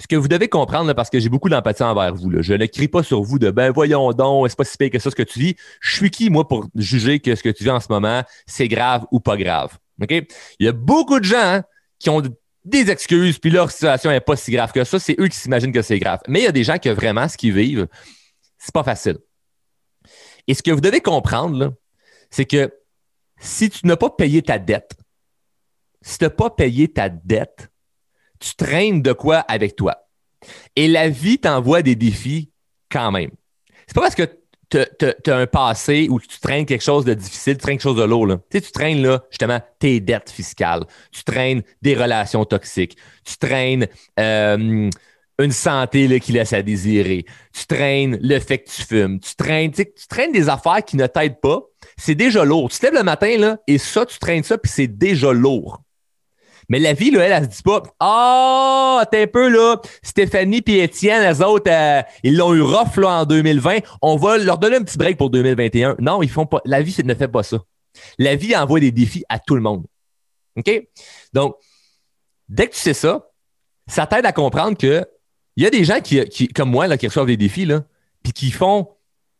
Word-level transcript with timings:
ce 0.00 0.06
que 0.06 0.14
vous 0.14 0.28
devez 0.28 0.48
comprendre, 0.48 0.92
parce 0.92 1.10
que 1.10 1.18
j'ai 1.18 1.28
beaucoup 1.28 1.48
d'empathie 1.48 1.82
envers 1.82 2.14
vous, 2.14 2.30
je 2.40 2.54
ne 2.54 2.66
crie 2.66 2.86
pas 2.86 3.02
sur 3.02 3.22
vous 3.22 3.38
de 3.38 3.50
ben 3.50 3.72
voyons 3.72 4.12
donc, 4.12 4.48
c'est 4.48 4.56
pas 4.56 4.64
si 4.64 4.76
pire 4.76 4.90
que 4.90 4.98
ça 4.98 5.10
ce 5.10 5.16
que 5.16 5.24
tu 5.24 5.40
vis. 5.40 5.56
Je 5.80 5.96
suis 5.96 6.10
qui, 6.10 6.30
moi, 6.30 6.46
pour 6.46 6.66
juger 6.76 7.18
que 7.18 7.34
ce 7.34 7.42
que 7.42 7.48
tu 7.48 7.64
vis 7.64 7.70
en 7.70 7.80
ce 7.80 7.88
moment, 7.90 8.22
c'est 8.46 8.68
grave 8.68 9.06
ou 9.10 9.18
pas 9.18 9.36
grave? 9.36 9.76
Il 10.08 10.26
y 10.60 10.68
a 10.68 10.72
beaucoup 10.72 11.18
de 11.18 11.24
gens 11.24 11.36
hein, 11.38 11.64
qui 11.98 12.10
ont 12.10 12.22
des 12.64 12.90
excuses, 12.90 13.38
puis 13.38 13.50
leur 13.50 13.72
situation 13.72 14.10
n'est 14.10 14.20
pas 14.20 14.36
si 14.36 14.52
grave 14.52 14.70
que 14.70 14.84
ça. 14.84 15.00
C'est 15.00 15.18
eux 15.18 15.26
qui 15.26 15.36
s'imaginent 15.36 15.72
que 15.72 15.82
c'est 15.82 15.98
grave. 15.98 16.20
Mais 16.28 16.40
il 16.40 16.44
y 16.44 16.48
a 16.48 16.52
des 16.52 16.64
gens 16.64 16.78
qui 16.78 16.88
vraiment 16.90 17.28
ce 17.28 17.36
qu'ils 17.36 17.52
vivent, 17.52 17.88
c'est 18.58 18.72
pas 18.72 18.84
facile. 18.84 19.18
Et 20.46 20.54
ce 20.54 20.62
que 20.62 20.70
vous 20.70 20.80
devez 20.80 21.00
comprendre, 21.00 21.74
c'est 22.30 22.44
que 22.44 22.72
si 23.38 23.70
tu 23.70 23.86
n'as 23.86 23.96
pas 23.96 24.10
payé 24.10 24.42
ta 24.42 24.58
dette, 24.58 24.96
si 26.02 26.18
tu 26.18 26.24
n'as 26.24 26.30
pas 26.30 26.50
payé 26.50 26.88
ta 26.88 27.08
dette, 27.08 27.70
tu 28.38 28.54
traînes 28.54 29.02
de 29.02 29.12
quoi 29.12 29.38
avec 29.38 29.76
toi? 29.76 30.08
Et 30.76 30.88
la 30.88 31.08
vie 31.08 31.38
t'envoie 31.38 31.82
des 31.82 31.96
défis 31.96 32.52
quand 32.90 33.10
même. 33.10 33.30
C'est 33.86 33.94
pas 33.94 34.02
parce 34.02 34.14
que 34.14 34.28
tu 34.70 35.30
as 35.30 35.36
un 35.36 35.46
passé 35.46 36.08
où 36.10 36.20
tu 36.20 36.40
traînes 36.40 36.66
quelque 36.66 36.84
chose 36.84 37.04
de 37.04 37.14
difficile, 37.14 37.54
tu 37.54 37.62
traînes 37.62 37.78
quelque 37.78 37.82
chose 37.82 37.96
de 37.96 38.04
lourd. 38.04 38.28
Tu, 38.50 38.58
sais, 38.58 38.60
tu 38.60 38.72
traînes 38.72 39.02
là, 39.02 39.22
justement 39.30 39.60
tes 39.78 40.00
dettes 40.00 40.30
fiscales, 40.30 40.84
tu 41.10 41.24
traînes 41.24 41.62
des 41.80 41.94
relations 41.94 42.44
toxiques, 42.44 42.96
tu 43.24 43.36
traînes 43.38 43.86
euh, 44.20 44.90
une 45.38 45.52
santé 45.52 46.06
là, 46.08 46.18
qui 46.18 46.32
laisse 46.32 46.52
à 46.52 46.62
désirer, 46.62 47.24
tu 47.52 47.66
traînes 47.66 48.18
le 48.20 48.38
fait 48.40 48.58
que 48.58 48.70
tu 48.70 48.82
fumes, 48.82 49.20
tu 49.20 49.34
tu 49.34 50.06
traînes 50.08 50.32
des 50.32 50.48
affaires 50.48 50.84
qui 50.84 50.96
ne 50.96 51.06
t'aident 51.06 51.40
pas. 51.40 51.62
C'est 51.98 52.14
déjà 52.14 52.44
lourd. 52.44 52.70
Tu 52.70 52.78
te 52.78 52.86
lèves 52.86 52.94
le 52.94 53.02
matin 53.02 53.36
là, 53.36 53.58
et 53.66 53.76
ça, 53.76 54.06
tu 54.06 54.18
traînes 54.18 54.44
ça, 54.44 54.56
puis 54.56 54.70
c'est 54.72 54.86
déjà 54.86 55.32
lourd. 55.32 55.82
Mais 56.70 56.78
la 56.78 56.92
vie, 56.92 57.10
là, 57.10 57.24
elle, 57.24 57.32
elle, 57.32 57.44
se 57.44 57.56
dit 57.56 57.62
pas 57.62 57.82
Ah, 57.98 59.00
oh, 59.00 59.08
t'es 59.10 59.22
un 59.22 59.26
peu 59.26 59.48
là, 59.48 59.80
Stéphanie 60.02 60.62
et 60.66 60.82
Étienne, 60.82 61.22
les 61.22 61.42
autres, 61.42 61.70
euh, 61.70 62.02
ils 62.22 62.36
l'ont 62.36 62.54
eu 62.54 62.60
rough 62.60 62.96
là, 62.96 63.20
en 63.20 63.24
2020. 63.24 63.78
On 64.02 64.16
va 64.16 64.38
leur 64.38 64.58
donner 64.58 64.76
un 64.76 64.82
petit 64.82 64.98
break 64.98 65.16
pour 65.16 65.30
2021. 65.30 65.96
Non, 65.98 66.22
ils 66.22 66.30
font 66.30 66.46
pas. 66.46 66.60
La 66.64 66.82
vie 66.82 66.94
ne 67.04 67.14
fait 67.14 67.28
pas 67.28 67.42
ça. 67.42 67.58
La 68.18 68.36
vie 68.36 68.54
envoie 68.54 68.80
des 68.80 68.92
défis 68.92 69.24
à 69.28 69.38
tout 69.38 69.54
le 69.54 69.62
monde. 69.62 69.86
OK? 70.56 70.70
Donc, 71.32 71.56
dès 72.48 72.66
que 72.68 72.74
tu 72.74 72.80
sais 72.80 72.94
ça, 72.94 73.30
ça 73.86 74.06
t'aide 74.06 74.26
à 74.26 74.32
comprendre 74.32 74.76
que 74.76 75.06
il 75.56 75.64
y 75.64 75.66
a 75.66 75.70
des 75.70 75.84
gens 75.84 76.00
qui, 76.00 76.22
qui, 76.26 76.48
comme 76.48 76.70
moi, 76.70 76.86
là, 76.86 76.96
qui 76.96 77.08
reçoivent 77.08 77.26
des 77.26 77.36
défis, 77.36 77.64
là, 77.64 77.82
puis 78.22 78.32
qui 78.32 78.50
font, 78.50 78.88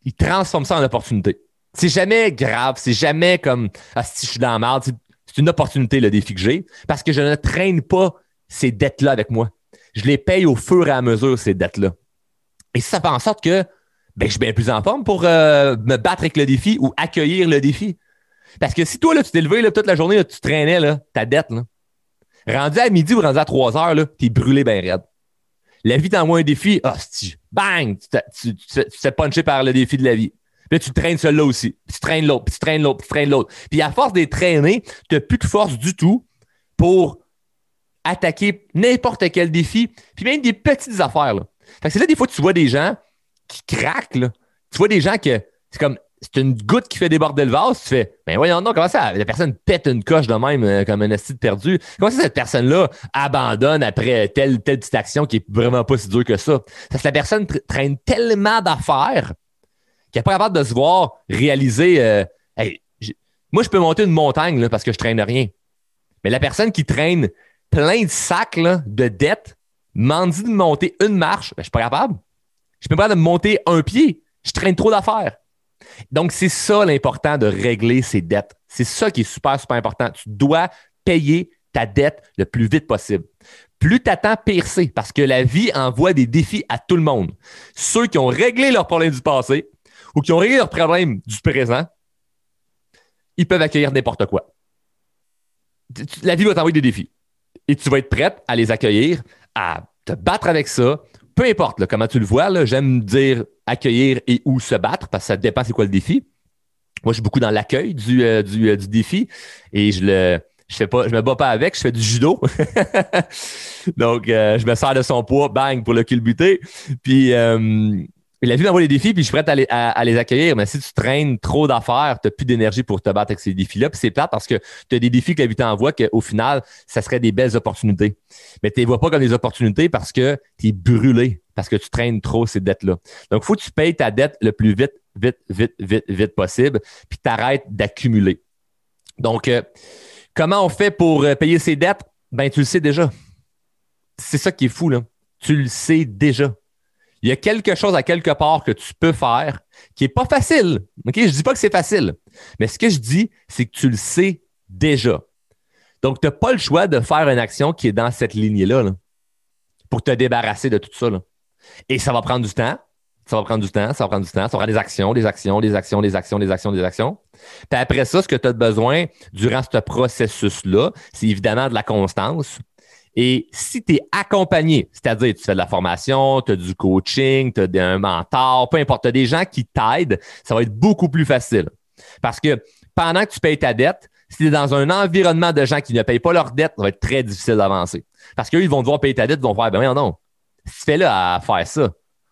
ils 0.03 0.13
transforment 0.13 0.65
ça 0.65 0.77
en 0.77 0.83
opportunité. 0.83 1.39
C'est 1.73 1.89
jamais 1.89 2.31
grave, 2.31 2.75
c'est 2.77 2.93
jamais 2.93 3.37
comme 3.39 3.69
Ah, 3.95 4.03
si 4.03 4.25
je 4.25 4.31
suis 4.31 4.39
dans 4.39 4.51
la 4.51 4.59
merde, 4.59 4.83
c'est 4.85 5.37
une 5.37 5.49
opportunité, 5.49 5.99
le 5.99 6.09
défi 6.09 6.33
que 6.33 6.39
j'ai, 6.39 6.65
parce 6.87 7.03
que 7.03 7.13
je 7.13 7.21
ne 7.21 7.35
traîne 7.35 7.81
pas 7.81 8.15
ces 8.47 8.71
dettes-là 8.71 9.11
avec 9.11 9.29
moi. 9.29 9.49
Je 9.93 10.03
les 10.03 10.17
paye 10.17 10.45
au 10.45 10.55
fur 10.55 10.87
et 10.87 10.91
à 10.91 11.01
mesure, 11.01 11.37
ces 11.37 11.53
dettes-là. 11.53 11.93
Et 12.73 12.81
ça 12.81 12.99
fait 12.99 13.07
en 13.07 13.19
sorte 13.19 13.43
que 13.43 13.63
ben, 14.15 14.25
je 14.25 14.31
suis 14.31 14.39
bien 14.39 14.53
plus 14.53 14.69
en 14.69 14.83
forme 14.83 15.03
pour 15.03 15.23
euh, 15.23 15.75
me 15.77 15.97
battre 15.97 16.23
avec 16.23 16.35
le 16.35 16.45
défi 16.45 16.77
ou 16.79 16.93
accueillir 16.97 17.47
le 17.47 17.61
défi. 17.61 17.97
Parce 18.59 18.73
que 18.73 18.83
si 18.85 18.99
toi, 18.99 19.13
là, 19.13 19.23
tu 19.23 19.31
t'es 19.31 19.41
levé 19.41 19.71
toute 19.71 19.85
la 19.85 19.95
journée, 19.95 20.23
tu 20.25 20.39
traînais 20.39 20.79
là, 20.79 20.99
ta 21.13 21.25
dette, 21.25 21.49
rendu 22.47 22.79
à 22.79 22.89
midi 22.89 23.13
ou 23.13 23.21
rendu 23.21 23.37
à 23.37 23.45
3 23.45 23.77
heures, 23.77 23.95
tu 24.17 24.25
es 24.25 24.29
brûlé 24.29 24.63
bien 24.63 24.81
raide. 24.81 25.03
La 25.83 25.97
vie 25.97 26.09
t'envoie 26.09 26.39
un 26.39 26.43
défi, 26.43 26.81
hostie, 26.83 27.35
bang, 27.51 27.97
tu, 28.35 28.55
tu, 28.55 29.11
punché 29.15 29.43
par 29.43 29.63
le 29.63 29.71
défi 29.71 29.97
de 29.97 30.03
la 30.03 30.15
vie. 30.15 30.33
Puis 30.69 30.77
là, 30.77 30.79
tu 30.79 30.91
traînes 30.91 31.17
celui-là 31.17 31.43
aussi. 31.43 31.71
Puis 31.71 31.93
tu 31.95 31.99
traînes 31.99 32.25
l'autre, 32.25 32.45
puis 32.45 32.53
tu 32.53 32.59
traînes 32.59 32.81
l'autre, 32.81 32.97
puis 32.97 33.07
tu 33.07 33.09
traînes 33.09 33.29
l'autre. 33.29 33.53
Puis 33.69 33.81
à 33.81 33.91
force 33.91 34.13
d'être 34.13 34.31
traîné, 34.31 34.83
tu 35.09 35.15
n'as 35.15 35.21
plus 35.21 35.37
de 35.37 35.45
force 35.45 35.77
du 35.77 35.95
tout 35.95 36.25
pour 36.77 37.19
attaquer 38.03 38.67
n'importe 38.73 39.29
quel 39.31 39.51
défi, 39.51 39.89
puis 40.15 40.25
même 40.25 40.41
des 40.41 40.53
petites 40.53 40.99
affaires. 40.99 41.35
Fait 41.81 41.89
que 41.89 41.93
c'est 41.93 41.99
là, 41.99 42.05
des 42.05 42.15
fois, 42.15 42.27
tu 42.27 42.41
vois 42.41 42.53
des 42.53 42.67
gens 42.67 42.95
qui 43.47 43.61
craquent. 43.67 44.11
Tu 44.71 44.77
vois 44.77 44.87
des 44.87 45.01
gens 45.01 45.17
que 45.17 45.41
c'est 45.71 45.79
comme, 45.79 45.97
c'est 46.21 46.37
une 46.37 46.53
goutte 46.53 46.87
qui 46.87 46.97
fait 46.97 47.09
déborder 47.09 47.45
le 47.45 47.51
vase, 47.51 47.81
tu 47.81 47.89
fais, 47.89 48.13
ben 48.27 48.37
voyons 48.37 48.61
non, 48.61 48.73
comment 48.73 48.87
ça, 48.87 49.13
la 49.13 49.25
personne 49.25 49.53
pète 49.53 49.87
une 49.87 50.03
coche 50.03 50.27
de 50.27 50.33
même 50.33 50.63
euh, 50.63 50.83
comme 50.83 51.01
un 51.01 51.07
de 51.07 51.33
perdu? 51.39 51.79
Comment 51.97 52.11
ça, 52.11 52.23
cette 52.23 52.33
personne-là 52.33 52.89
abandonne 53.13 53.83
après 53.83 54.27
telle, 54.29 54.61
telle 54.61 54.79
petite 54.79 54.95
action 54.95 55.25
qui 55.25 55.37
est 55.37 55.45
vraiment 55.49 55.83
pas 55.83 55.97
si 55.97 56.09
dure 56.09 56.25
que 56.25 56.37
ça? 56.37 56.59
Parce 56.89 57.03
que 57.03 57.07
la 57.07 57.11
personne 57.11 57.47
traîne 57.67 57.97
tellement 57.99 58.61
d'affaires 58.61 59.33
qu'elle 60.11 60.21
n'est 60.21 60.23
pas 60.23 60.33
capable 60.33 60.55
de 60.57 60.63
se 60.63 60.73
voir 60.73 61.13
réaliser, 61.29 62.01
euh, 62.01 62.25
moi, 63.51 63.63
je 63.63 63.69
peux 63.69 63.79
monter 63.79 64.03
une 64.03 64.11
montagne 64.11 64.59
là, 64.59 64.69
parce 64.69 64.83
que 64.83 64.91
je 64.91 64.97
traîne 64.97 65.19
rien. 65.21 65.47
Mais 66.23 66.29
la 66.29 66.39
personne 66.39 66.71
qui 66.71 66.85
traîne 66.85 67.29
plein 67.69 68.03
de 68.03 68.09
sacs 68.09 68.59
de 68.59 69.07
dettes 69.07 69.57
m'en 69.95 70.27
dit 70.27 70.43
de 70.43 70.49
monter 70.49 70.95
une 71.01 71.17
marche, 71.17 71.53
ben, 71.55 71.61
je 71.61 71.63
suis 71.63 71.71
pas 71.71 71.81
capable. 71.81 72.15
Je 72.79 72.87
peux 72.87 72.95
pas 72.95 73.09
de 73.09 73.15
monter 73.15 73.59
un 73.65 73.81
pied. 73.81 74.21
Je 74.43 74.51
traîne 74.51 74.75
trop 74.75 74.91
d'affaires. 74.91 75.35
Donc, 76.11 76.31
c'est 76.31 76.49
ça 76.49 76.85
l'important 76.85 77.37
de 77.37 77.47
régler 77.47 78.01
ses 78.01 78.21
dettes. 78.21 78.55
C'est 78.67 78.83
ça 78.83 79.09
qui 79.11 79.21
est 79.21 79.31
super, 79.31 79.59
super 79.59 79.77
important. 79.77 80.09
Tu 80.11 80.23
dois 80.27 80.69
payer 81.03 81.49
ta 81.73 81.85
dette 81.85 82.21
le 82.37 82.45
plus 82.45 82.67
vite 82.67 82.87
possible. 82.87 83.25
Plus 83.79 84.01
tu 84.01 84.09
attends, 84.09 84.35
pire 84.43 84.67
c'est, 84.67 84.87
parce 84.87 85.11
que 85.11 85.21
la 85.21 85.43
vie 85.43 85.71
envoie 85.73 86.13
des 86.13 86.27
défis 86.27 86.65
à 86.69 86.77
tout 86.77 86.95
le 86.95 87.01
monde. 87.01 87.31
Ceux 87.75 88.07
qui 88.07 88.17
ont 88.17 88.27
réglé 88.27 88.71
leurs 88.71 88.87
problèmes 88.87 89.13
du 89.13 89.21
passé 89.21 89.69
ou 90.15 90.21
qui 90.21 90.31
ont 90.31 90.37
réglé 90.37 90.57
leurs 90.57 90.69
problèmes 90.69 91.21
du 91.25 91.39
présent, 91.41 91.85
ils 93.37 93.47
peuvent 93.47 93.61
accueillir 93.61 93.91
n'importe 93.91 94.25
quoi. 94.25 94.53
La 96.23 96.35
vie 96.35 96.43
va 96.43 96.53
t'envoyer 96.53 96.73
des 96.73 96.81
défis. 96.81 97.09
Et 97.67 97.75
tu 97.75 97.89
vas 97.89 97.99
être 97.99 98.09
prête 98.09 98.43
à 98.47 98.55
les 98.55 98.71
accueillir, 98.71 99.21
à 99.55 99.83
te 100.05 100.13
battre 100.13 100.47
avec 100.47 100.67
ça, 100.67 101.01
peu 101.35 101.45
importe 101.45 101.85
comment 101.85 102.07
tu 102.07 102.19
le 102.19 102.25
vois, 102.25 102.65
j'aime 102.65 103.01
dire 103.01 103.45
accueillir 103.65 104.19
et 104.27 104.41
où 104.43 104.59
se 104.59 104.75
battre 104.75 105.07
parce 105.07 105.23
que 105.23 105.27
ça 105.27 105.37
dépend 105.37 105.63
c'est 105.63 105.71
quoi 105.71 105.85
le 105.85 105.91
défi. 105.91 106.25
Moi, 107.03 107.13
je 107.13 107.15
suis 107.15 107.21
beaucoup 107.21 107.39
dans 107.39 107.51
l'accueil 107.51 107.93
du, 107.93 108.23
euh, 108.23 108.43
euh, 108.43 108.75
du, 108.75 108.87
défi 108.87 109.27
et 109.71 109.91
je 109.91 110.05
le. 110.05 110.39
Je 110.67 110.75
fais 110.75 110.85
pas, 110.85 111.07
je 111.07 111.15
me 111.15 111.21
bats 111.21 111.35
pas 111.35 111.49
avec, 111.49 111.75
je 111.75 111.81
fais 111.81 111.91
du 111.91 112.01
judo. 112.01 112.39
Donc, 113.97 114.29
euh, 114.29 114.59
je 114.59 114.67
me 114.67 114.75
sers 114.75 114.93
de 114.93 115.01
son 115.01 115.23
poids, 115.23 115.49
bang, 115.49 115.83
pour 115.83 115.95
le 115.95 116.03
culbuter. 116.03 116.59
Puis, 117.01 117.33
la 118.41 118.55
vie 118.55 118.63
m'envoie 118.63 118.81
des 118.81 118.87
défis, 118.87 119.13
puis 119.13 119.23
je 119.23 119.29
suis 119.29 119.41
prêt 119.41 119.67
à 119.69 120.05
les, 120.05 120.17
accueillir. 120.17 120.55
Mais 120.55 120.65
si 120.65 120.79
tu 120.79 120.93
traînes 120.93 121.39
trop 121.39 121.67
d'affaires, 121.67 122.19
tu 122.21 122.27
n'as 122.27 122.31
plus 122.31 122.45
d'énergie 122.45 122.83
pour 122.83 123.01
te 123.01 123.09
battre 123.09 123.31
avec 123.31 123.39
ces 123.39 123.53
défis-là. 123.53 123.89
Puis 123.89 123.99
c'est 123.99 124.11
plate 124.11 124.31
parce 124.31 124.47
que 124.47 124.59
tu 124.89 124.95
as 124.95 124.99
des 124.99 125.09
défis 125.09 125.35
que 125.35 125.41
la 125.41 125.47
vie 125.47 125.55
t'envoie 125.55 125.91
qu'au 125.91 126.21
final, 126.21 126.63
ça 126.87 127.01
serait 127.01 127.19
des 127.19 127.31
belles 127.31 127.57
opportunités. 127.57 128.17
Mais 128.63 128.71
tu 128.71 128.79
ne 128.79 128.83
les 128.83 128.85
vois 128.85 128.99
pas 128.99 129.09
comme 129.09 129.19
des 129.19 129.33
opportunités 129.33 129.89
parce 129.89 130.11
que 130.11 130.37
tu 130.57 130.67
es 130.67 130.71
brûlé, 130.71 131.41
parce 131.53 131.67
que 131.67 131.75
tu 131.75 131.89
traînes 131.89 132.21
trop 132.21 132.45
ces 132.45 132.61
dettes-là. 132.61 132.97
Donc, 133.31 133.43
il 133.43 133.45
faut 133.45 133.55
que 133.55 133.61
tu 133.61 133.71
payes 133.71 133.95
ta 133.95 134.11
dette 134.11 134.37
le 134.41 134.53
plus 134.53 134.73
vite, 134.73 134.93
vite, 135.19 135.37
vite, 135.49 135.73
vite, 135.79 136.05
vite 136.07 136.35
possible, 136.35 136.79
puis 137.09 137.19
tu 137.21 137.29
arrêtes 137.29 137.65
d'accumuler. 137.69 138.41
Donc, 139.17 139.49
euh, 139.49 139.61
comment 140.33 140.65
on 140.65 140.69
fait 140.69 140.91
pour 140.91 141.23
euh, 141.23 141.35
payer 141.35 141.59
ses 141.59 141.75
dettes? 141.75 142.01
Ben, 142.31 142.49
tu 142.49 142.61
le 142.61 142.65
sais 142.65 142.79
déjà. 142.79 143.09
C'est 144.17 144.37
ça 144.37 144.51
qui 144.51 144.65
est 144.65 144.69
fou, 144.69 144.89
là. 144.89 145.01
Tu 145.39 145.55
le 145.55 145.67
sais 145.67 146.05
déjà 146.05 146.53
il 147.21 147.29
y 147.29 147.31
a 147.31 147.35
quelque 147.35 147.75
chose 147.75 147.95
à 147.95 148.03
quelque 148.03 148.31
part 148.31 148.63
que 148.63 148.71
tu 148.71 148.93
peux 148.93 149.11
faire 149.11 149.59
qui 149.95 150.03
n'est 150.03 150.09
pas 150.09 150.25
facile. 150.25 150.79
Je 151.05 151.21
ne 151.21 151.27
dis 151.27 151.43
pas 151.43 151.53
que 151.53 151.59
c'est 151.59 151.71
facile. 151.71 152.15
Mais 152.59 152.67
ce 152.67 152.79
que 152.79 152.89
je 152.89 152.99
dis, 152.99 153.29
c'est 153.47 153.65
que 153.65 153.71
tu 153.71 153.89
le 153.89 153.97
sais 153.97 154.41
déjà. 154.69 155.21
Donc, 156.01 156.21
tu 156.21 156.27
n'as 156.27 156.31
pas 156.31 156.51
le 156.51 156.57
choix 156.57 156.87
de 156.87 156.99
faire 157.01 157.27
une 157.27 157.39
action 157.39 157.73
qui 157.73 157.87
est 157.87 157.93
dans 157.93 158.11
cette 158.11 158.33
lignée-là 158.33 158.91
pour 159.89 160.01
te 160.01 160.11
débarrasser 160.11 160.69
de 160.69 160.77
tout 160.77 160.91
ça. 160.93 161.09
Et 161.89 161.99
ça 161.99 162.13
va 162.13 162.21
prendre 162.21 162.45
du 162.45 162.53
temps. 162.53 162.77
Ça 163.25 163.35
va 163.35 163.43
prendre 163.43 163.63
du 163.63 163.69
temps, 163.69 163.93
ça 163.93 164.05
va 164.05 164.07
prendre 164.07 164.25
du 164.25 164.31
temps. 164.31 164.47
Ça 164.47 164.57
va 164.57 164.65
des 164.65 164.75
actions, 164.75 165.13
des 165.13 165.27
actions, 165.27 165.61
des 165.61 165.75
actions, 165.75 166.01
des 166.01 166.15
actions, 166.15 166.39
des 166.39 166.49
actions, 166.49 166.71
des 166.71 166.83
actions. 166.83 167.17
Puis 167.69 167.79
après 167.79 168.03
ça, 168.05 168.23
ce 168.23 168.27
que 168.27 168.35
tu 168.35 168.47
as 168.47 168.53
besoin 168.53 169.05
durant 169.33 169.61
ce 169.61 169.77
processus-là, 169.77 170.91
c'est 171.13 171.27
évidemment 171.27 171.69
de 171.69 171.75
la 171.75 171.83
constance. 171.83 172.57
Et 173.15 173.47
si 173.51 173.83
tu 173.83 173.95
es 173.95 174.01
accompagné, 174.11 174.89
c'est-à-dire 174.91 175.33
tu 175.33 175.43
fais 175.43 175.53
de 175.53 175.57
la 175.57 175.67
formation, 175.67 176.41
tu 176.41 176.53
as 176.53 176.55
du 176.55 176.75
coaching, 176.75 177.51
tu 177.51 177.79
as 177.79 177.87
un 177.87 177.97
mentor, 177.97 178.69
peu 178.69 178.77
importe, 178.77 179.03
tu 179.03 179.09
as 179.09 179.11
des 179.11 179.25
gens 179.25 179.43
qui 179.45 179.65
t'aident, 179.65 180.19
ça 180.43 180.55
va 180.55 180.61
être 180.61 180.73
beaucoup 180.73 181.09
plus 181.09 181.25
facile. 181.25 181.69
Parce 182.21 182.39
que 182.39 182.63
pendant 182.95 183.25
que 183.25 183.31
tu 183.31 183.39
payes 183.39 183.57
ta 183.57 183.73
dette, 183.73 184.09
si 184.29 184.37
tu 184.37 184.47
es 184.47 184.51
dans 184.51 184.73
un 184.75 184.89
environnement 184.89 185.51
de 185.51 185.65
gens 185.65 185.81
qui 185.81 185.93
ne 185.93 186.03
payent 186.03 186.19
pas 186.19 186.33
leur 186.33 186.51
dette, 186.51 186.73
ça 186.77 186.83
va 186.83 186.89
être 186.89 186.99
très 186.99 187.23
difficile 187.23 187.55
d'avancer. 187.55 188.05
Parce 188.35 188.49
qu'eux, 188.49 188.61
ils 188.61 188.69
vont 188.69 188.81
devoir 188.81 188.99
payer 188.99 189.15
ta 189.15 189.25
dette, 189.25 189.39
ils 189.39 189.43
vont 189.43 189.55
faire, 189.55 189.71
ben 189.71 189.81
non, 189.81 189.95
non, 189.95 190.15
si 190.65 190.79
tu 190.79 190.85
fais 190.85 190.97
là 190.97 191.35
à 191.35 191.39
faire 191.39 191.67
ça, 191.67 191.91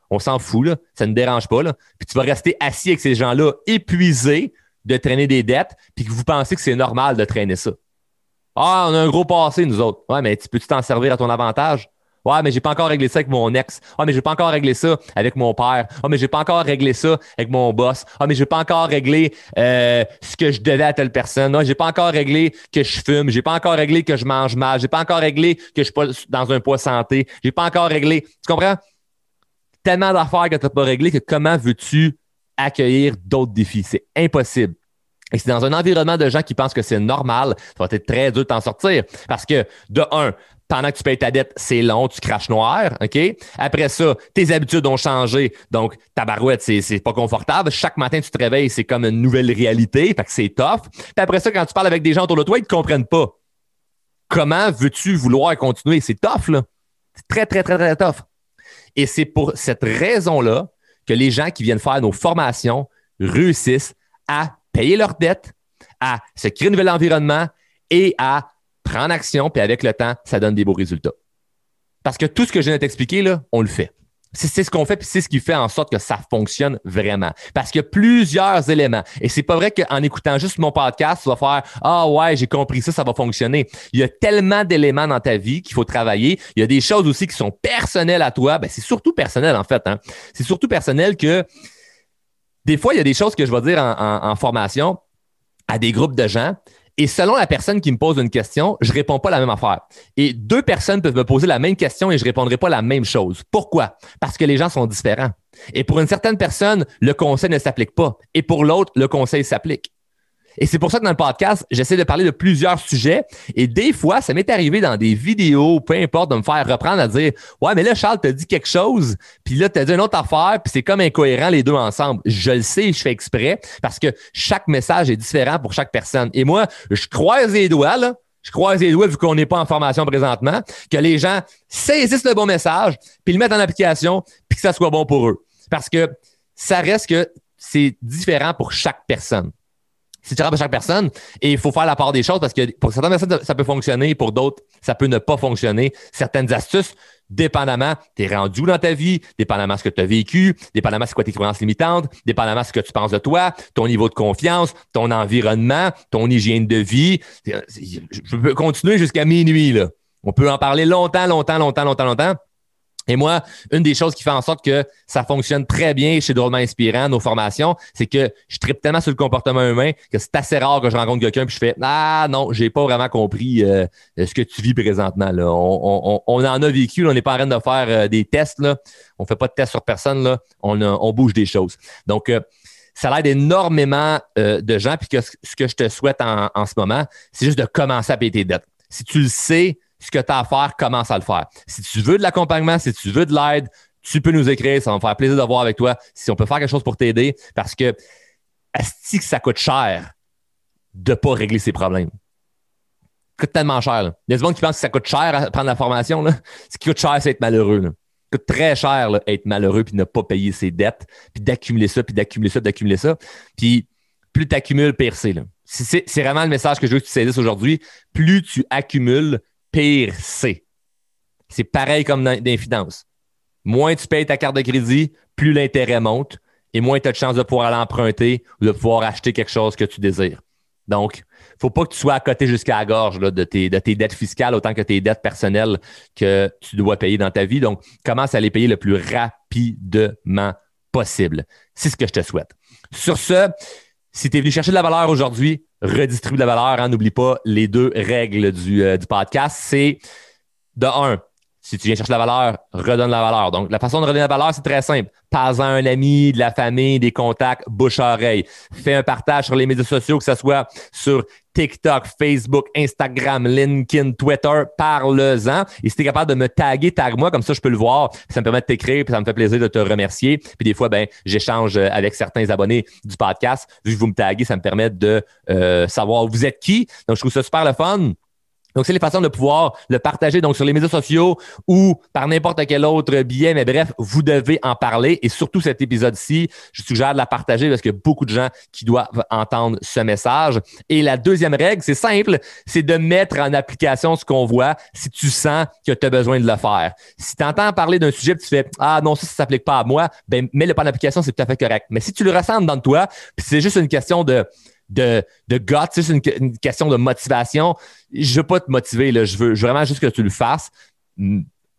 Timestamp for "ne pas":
145.08-145.38, 201.12-201.34, 209.96-210.24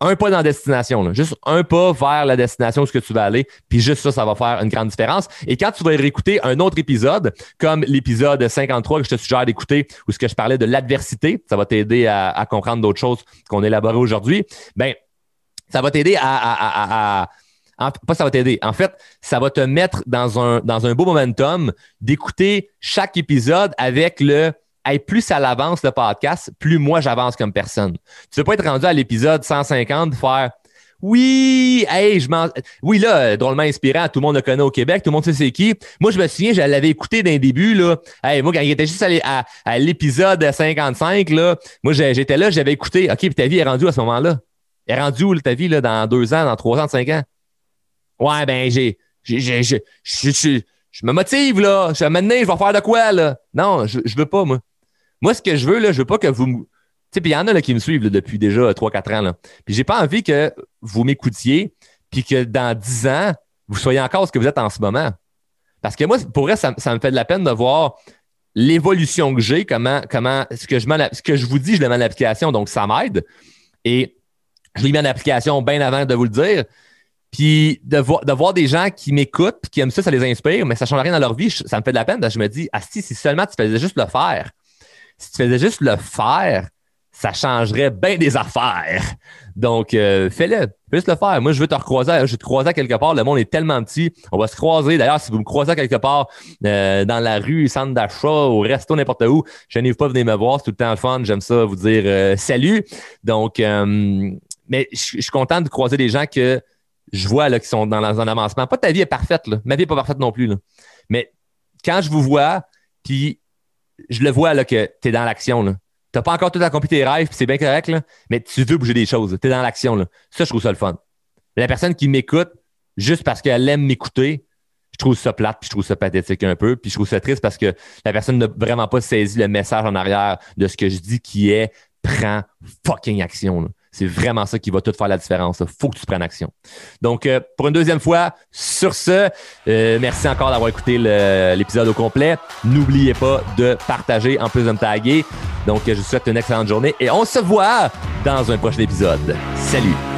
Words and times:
Un 0.00 0.14
pas 0.14 0.30
dans 0.30 0.36
la 0.36 0.42
destination, 0.44 1.12
juste 1.12 1.34
un 1.44 1.64
pas 1.64 1.92
vers 1.92 2.24
la 2.24 2.36
destination 2.36 2.82
où 2.82 2.86
ce 2.86 2.92
que 2.92 3.00
tu 3.00 3.12
vas 3.12 3.24
aller, 3.24 3.48
puis 3.68 3.80
juste 3.80 4.00
ça, 4.02 4.12
ça 4.12 4.24
va 4.24 4.36
faire 4.36 4.62
une 4.62 4.68
grande 4.68 4.88
différence. 4.88 5.26
Et 5.48 5.56
quand 5.56 5.72
tu 5.72 5.82
vas 5.82 5.90
réécouter 5.90 6.40
un 6.44 6.60
autre 6.60 6.78
épisode, 6.78 7.34
comme 7.58 7.82
l'épisode 7.82 8.46
53 8.46 9.00
que 9.00 9.04
je 9.06 9.10
te 9.10 9.16
suggère 9.16 9.44
d'écouter, 9.44 9.88
où 10.06 10.12
ce 10.12 10.18
que 10.18 10.28
je 10.28 10.36
parlais 10.36 10.56
de 10.56 10.66
l'adversité, 10.66 11.42
ça 11.48 11.56
va 11.56 11.66
t'aider 11.66 12.06
à, 12.06 12.46
comprendre 12.48 12.80
d'autres 12.80 13.00
choses 13.00 13.24
qu'on 13.48 13.64
élaborait 13.64 13.96
aujourd'hui, 13.96 14.44
ben 14.76 14.94
ça 15.68 15.82
va 15.82 15.90
t'aider 15.90 16.16
à 16.20 17.28
pas 17.78 18.14
ça 18.14 18.24
va 18.24 18.30
t'aider. 18.30 18.58
En 18.62 18.72
fait, 18.72 18.92
ça 19.20 19.38
va 19.38 19.50
te 19.50 19.60
mettre 19.60 20.02
dans 20.06 20.38
un, 20.38 20.94
beau 20.94 21.04
momentum 21.04 21.72
d'écouter 22.00 22.70
chaque 22.80 23.16
épisode 23.16 23.72
avec 23.78 24.20
le 24.20 24.52
hey, 24.84 24.98
plus 24.98 25.20
ça 25.20 25.38
l'avance 25.38 25.82
le 25.82 25.90
podcast, 25.90 26.50
plus 26.58 26.78
moi 26.78 27.00
j'avance 27.00 27.36
comme 27.36 27.52
personne. 27.52 27.96
Tu 28.32 28.38
ne 28.38 28.40
veux 28.40 28.44
pas 28.44 28.54
être 28.54 28.64
rendu 28.64 28.86
à 28.86 28.92
l'épisode 28.92 29.44
150 29.44 30.14
faire 30.14 30.50
oui, 31.00 31.86
hey, 31.88 32.18
je 32.18 32.28
m'en. 32.28 32.48
Oui, 32.82 32.98
là, 32.98 33.36
drôlement 33.36 33.62
inspirant, 33.62 34.08
tout 34.08 34.18
le 34.18 34.26
monde 34.26 34.34
le 34.34 34.42
connaît 34.42 34.64
au 34.64 34.70
Québec, 34.70 35.02
tout 35.04 35.10
le 35.10 35.12
monde 35.12 35.24
sait 35.24 35.32
c'est 35.32 35.52
qui. 35.52 35.74
Moi, 36.00 36.10
je 36.10 36.18
me 36.18 36.26
souviens, 36.26 36.52
je 36.52 36.60
l'avais 36.60 36.88
écouté 36.88 37.22
d'un 37.22 37.38
début, 37.38 37.74
là. 37.74 37.98
Hey, 38.24 38.42
moi, 38.42 38.52
quand 38.52 38.62
il 38.62 38.70
était 38.72 38.86
juste 38.86 39.04
à 39.04 39.78
l'épisode 39.78 40.50
55, 40.50 41.30
là, 41.30 41.54
moi, 41.84 41.92
j'étais 41.92 42.36
là, 42.36 42.50
j'avais 42.50 42.72
écouté. 42.72 43.08
OK, 43.12 43.18
puis 43.18 43.34
ta 43.34 43.46
vie 43.46 43.58
est 43.58 43.64
rendue 43.64 43.86
à 43.86 43.92
ce 43.92 44.00
moment-là? 44.00 44.40
Elle 44.88 44.98
est 44.98 45.00
rendue 45.00 45.22
où, 45.22 45.40
ta 45.40 45.54
vie, 45.54 45.68
là, 45.68 45.80
dans 45.80 46.08
deux 46.08 46.34
ans, 46.34 46.44
dans 46.44 46.56
trois 46.56 46.80
ans, 46.80 46.88
cinq 46.88 47.08
ans? 47.10 47.22
Ouais, 48.18 48.46
ben, 48.46 48.70
j'ai. 48.70 48.98
je 49.24 51.06
me 51.06 51.12
motive, 51.12 51.60
là. 51.60 51.92
Je, 51.94 52.04
maintenant, 52.04 52.34
je 52.38 52.46
vais 52.46 52.56
faire 52.56 52.72
de 52.72 52.80
quoi, 52.80 53.12
là? 53.12 53.36
Non, 53.54 53.86
je, 53.86 54.00
je 54.04 54.16
veux 54.16 54.26
pas, 54.26 54.44
moi. 54.44 54.58
Moi, 55.20 55.34
ce 55.34 55.42
que 55.42 55.56
je 55.56 55.66
veux, 55.66 55.78
là, 55.78 55.92
je 55.92 55.98
veux 55.98 56.04
pas 56.04 56.18
que 56.18 56.28
vous 56.28 56.46
Tu 56.46 56.54
sais, 57.12 57.20
puis 57.20 57.30
il 57.30 57.34
y 57.34 57.36
en 57.36 57.46
a 57.46 57.52
là, 57.52 57.60
qui 57.60 57.74
me 57.74 57.78
suivent 57.78 58.08
depuis 58.08 58.38
déjà 58.38 58.72
3-4 58.72 59.14
ans. 59.14 59.22
Là. 59.22 59.34
Puis 59.64 59.74
j'ai 59.74 59.84
pas 59.84 60.02
envie 60.02 60.22
que 60.22 60.52
vous 60.80 61.04
m'écoutiez, 61.04 61.74
puis 62.10 62.24
que 62.24 62.44
dans 62.44 62.78
10 62.78 63.06
ans, 63.08 63.32
vous 63.66 63.78
soyez 63.78 64.00
encore 64.00 64.26
ce 64.26 64.32
que 64.32 64.38
vous 64.38 64.46
êtes 64.46 64.58
en 64.58 64.70
ce 64.70 64.80
moment. 64.80 65.10
Parce 65.82 65.96
que 65.96 66.04
moi, 66.04 66.18
pour 66.32 66.44
vrai, 66.44 66.56
ça, 66.56 66.74
ça 66.78 66.94
me 66.94 67.00
fait 67.00 67.10
de 67.10 67.16
la 67.16 67.24
peine 67.24 67.44
de 67.44 67.50
voir 67.50 67.94
l'évolution 68.54 69.34
que 69.34 69.40
j'ai, 69.40 69.64
comment, 69.64 70.00
comment 70.10 70.44
ce, 70.50 70.66
que 70.66 70.78
je 70.78 70.86
ce 71.12 71.22
que 71.22 71.36
je 71.36 71.46
vous 71.46 71.58
dis, 71.58 71.76
je 71.76 71.80
le 71.80 71.88
mets 71.88 71.96
en 71.96 72.00
application, 72.00 72.50
donc 72.50 72.68
ça 72.68 72.86
m'aide. 72.86 73.24
Et 73.84 74.16
je 74.74 74.82
l'ai 74.82 74.92
mis 74.92 74.98
en 74.98 75.04
application 75.04 75.62
bien 75.62 75.80
avant 75.80 76.04
de 76.04 76.14
vous 76.14 76.24
le 76.24 76.30
dire. 76.30 76.64
Puis 77.30 77.80
de, 77.84 77.98
de 77.98 78.32
voir 78.32 78.54
des 78.54 78.66
gens 78.66 78.88
qui 78.94 79.12
m'écoutent, 79.12 79.68
qui 79.70 79.80
aiment 79.80 79.90
ça, 79.90 80.02
ça 80.02 80.10
les 80.10 80.24
inspire, 80.30 80.64
mais 80.64 80.74
ça 80.74 80.84
ne 80.84 80.88
change 80.88 81.02
rien 81.02 81.12
dans 81.12 81.18
leur 81.18 81.34
vie, 81.34 81.50
ça 81.50 81.78
me 81.78 81.84
fait 81.84 81.92
de 81.92 81.96
la 81.96 82.04
peine. 82.04 82.20
je 82.30 82.38
me 82.38 82.48
dis, 82.48 82.68
ah 82.72 82.80
si, 82.80 83.02
si 83.02 83.14
seulement 83.14 83.44
tu 83.46 83.54
faisais 83.58 83.78
juste 83.78 83.96
le 83.96 84.06
faire, 84.06 84.50
si 85.18 85.32
tu 85.32 85.36
faisais 85.42 85.58
juste 85.58 85.80
le 85.80 85.96
faire, 85.96 86.68
ça 87.18 87.32
changerait 87.32 87.90
bien 87.90 88.16
des 88.16 88.36
affaires. 88.36 89.02
Donc, 89.56 89.92
euh, 89.92 90.30
fais-le. 90.30 90.68
Fais 90.88 90.98
juste 90.98 91.08
le 91.08 91.16
faire. 91.16 91.42
Moi, 91.42 91.50
je 91.50 91.58
veux 91.58 91.66
te 91.66 91.74
recroiser. 91.74 92.12
Je 92.26 92.30
veux 92.30 92.36
te 92.36 92.44
croiser 92.44 92.72
quelque 92.72 92.94
part. 92.94 93.12
Le 93.14 93.24
monde 93.24 93.38
est 93.38 93.50
tellement 93.50 93.82
petit. 93.82 94.12
On 94.30 94.38
va 94.38 94.46
se 94.46 94.54
croiser. 94.54 94.98
D'ailleurs, 94.98 95.20
si 95.20 95.32
vous 95.32 95.40
me 95.40 95.44
croisez 95.44 95.74
quelque 95.74 95.96
part 95.96 96.28
euh, 96.64 97.04
dans 97.04 97.18
la 97.18 97.40
rue, 97.40 97.66
centre 97.66 97.92
d'achat, 97.92 98.28
au 98.28 98.60
resto, 98.60 98.94
n'importe 98.94 99.22
où, 99.22 99.42
je 99.68 99.80
n'ai 99.80 99.94
pas 99.94 100.06
venir 100.06 100.26
me 100.26 100.34
voir. 100.34 100.60
C'est 100.60 100.66
tout 100.66 100.70
le 100.70 100.76
temps 100.76 100.94
fun. 100.94 101.20
J'aime 101.24 101.40
ça 101.40 101.64
vous 101.64 101.74
dire 101.74 102.04
euh, 102.06 102.36
salut. 102.36 102.84
Donc, 103.24 103.58
mais 103.58 104.86
je 104.92 104.96
suis 105.20 105.30
content 105.32 105.60
de 105.60 105.68
croiser 105.68 105.96
des 105.96 106.10
gens 106.10 106.26
que 106.26 106.60
je 107.12 107.28
vois 107.28 107.48
là, 107.48 107.60
qui 107.60 107.68
sont 107.68 107.86
dans 107.86 108.20
un 108.20 108.28
avancement. 108.28 108.66
Pas 108.66 108.76
ta 108.76 108.92
vie 108.92 109.00
est 109.00 109.06
parfaite, 109.06 109.46
ma 109.64 109.76
vie 109.76 109.82
n'est 109.82 109.86
pas 109.86 109.96
parfaite 109.96 110.18
non 110.18 110.32
plus. 110.32 110.50
Mais 111.08 111.32
quand 111.84 112.00
je 112.02 112.10
vous 112.10 112.22
vois, 112.22 112.62
puis 113.02 113.40
je 114.08 114.22
le 114.22 114.30
vois 114.30 114.54
là, 114.54 114.64
que 114.64 114.90
tu 115.00 115.08
es 115.08 115.12
dans 115.12 115.24
l'action. 115.24 115.64
Tu 115.64 115.72
n'as 116.14 116.22
pas 116.22 116.32
encore 116.32 116.50
tout 116.50 116.62
accompli 116.62 116.88
tes 116.88 117.04
rêves, 117.04 117.28
puis 117.28 117.36
c'est 117.36 117.46
bien 117.46 117.58
correct, 117.58 117.90
mais 118.30 118.40
tu 118.40 118.64
veux 118.64 118.78
bouger 118.78 118.94
des 118.94 119.06
choses. 119.06 119.36
Tu 119.40 119.46
es 119.46 119.50
dans 119.50 119.62
l'action. 119.62 119.96
Ça, 120.30 120.44
je 120.44 120.48
trouve 120.48 120.62
ça 120.62 120.70
le 120.70 120.76
fun. 120.76 120.96
La 121.56 121.66
personne 121.66 121.94
qui 121.94 122.08
m'écoute, 122.08 122.50
juste 122.96 123.24
parce 123.24 123.42
qu'elle 123.42 123.68
aime 123.68 123.82
m'écouter, 123.82 124.46
je 124.92 124.98
trouve 124.98 125.16
ça 125.16 125.32
plate, 125.32 125.58
puis 125.60 125.66
je 125.66 125.70
trouve 125.70 125.84
ça 125.84 125.96
pathétique 125.96 126.42
un 126.44 126.56
peu, 126.56 126.76
puis 126.76 126.90
je 126.90 126.96
trouve 126.96 127.08
ça 127.08 127.20
triste 127.20 127.42
parce 127.42 127.58
que 127.58 127.74
la 128.04 128.12
personne 128.12 128.38
n'a 128.38 128.46
vraiment 128.46 128.88
pas 128.88 129.00
saisi 129.00 129.38
le 129.38 129.48
message 129.48 129.84
en 129.84 129.94
arrière 129.94 130.38
de 130.56 130.66
ce 130.66 130.76
que 130.76 130.88
je 130.88 130.98
dis 130.98 131.20
qui 131.20 131.50
est 131.50 131.72
prends 132.02 132.42
fucking 132.86 133.22
action. 133.22 133.68
C'est 133.90 134.06
vraiment 134.06 134.46
ça 134.46 134.58
qui 134.58 134.70
va 134.70 134.80
tout 134.80 134.92
faire 134.92 135.08
la 135.08 135.18
différence. 135.18 135.60
Il 135.60 135.66
faut 135.80 135.88
que 135.88 135.98
tu 135.98 136.06
prennes 136.06 136.22
action. 136.22 136.50
Donc, 137.00 137.26
euh, 137.26 137.40
pour 137.56 137.68
une 137.68 137.74
deuxième 137.74 138.00
fois, 138.00 138.34
sur 138.50 138.94
ce, 138.94 139.28
euh, 139.68 139.98
merci 140.00 140.28
encore 140.28 140.50
d'avoir 140.50 140.68
écouté 140.68 140.98
l'épisode 141.56 141.88
au 141.88 141.94
complet. 141.94 142.36
N'oubliez 142.64 143.14
pas 143.14 143.42
de 143.56 143.76
partager 143.86 144.38
en 144.40 144.48
plus 144.48 144.64
de 144.64 144.72
me 144.72 144.78
taguer. 144.78 145.24
Donc, 145.66 145.82
je 145.86 145.94
vous 145.94 146.02
souhaite 146.02 146.26
une 146.26 146.36
excellente 146.36 146.68
journée 146.68 146.94
et 147.00 147.10
on 147.10 147.24
se 147.24 147.38
voit 147.38 147.90
dans 148.24 148.50
un 148.50 148.58
prochain 148.58 148.82
épisode. 148.82 149.36
Salut! 149.56 150.17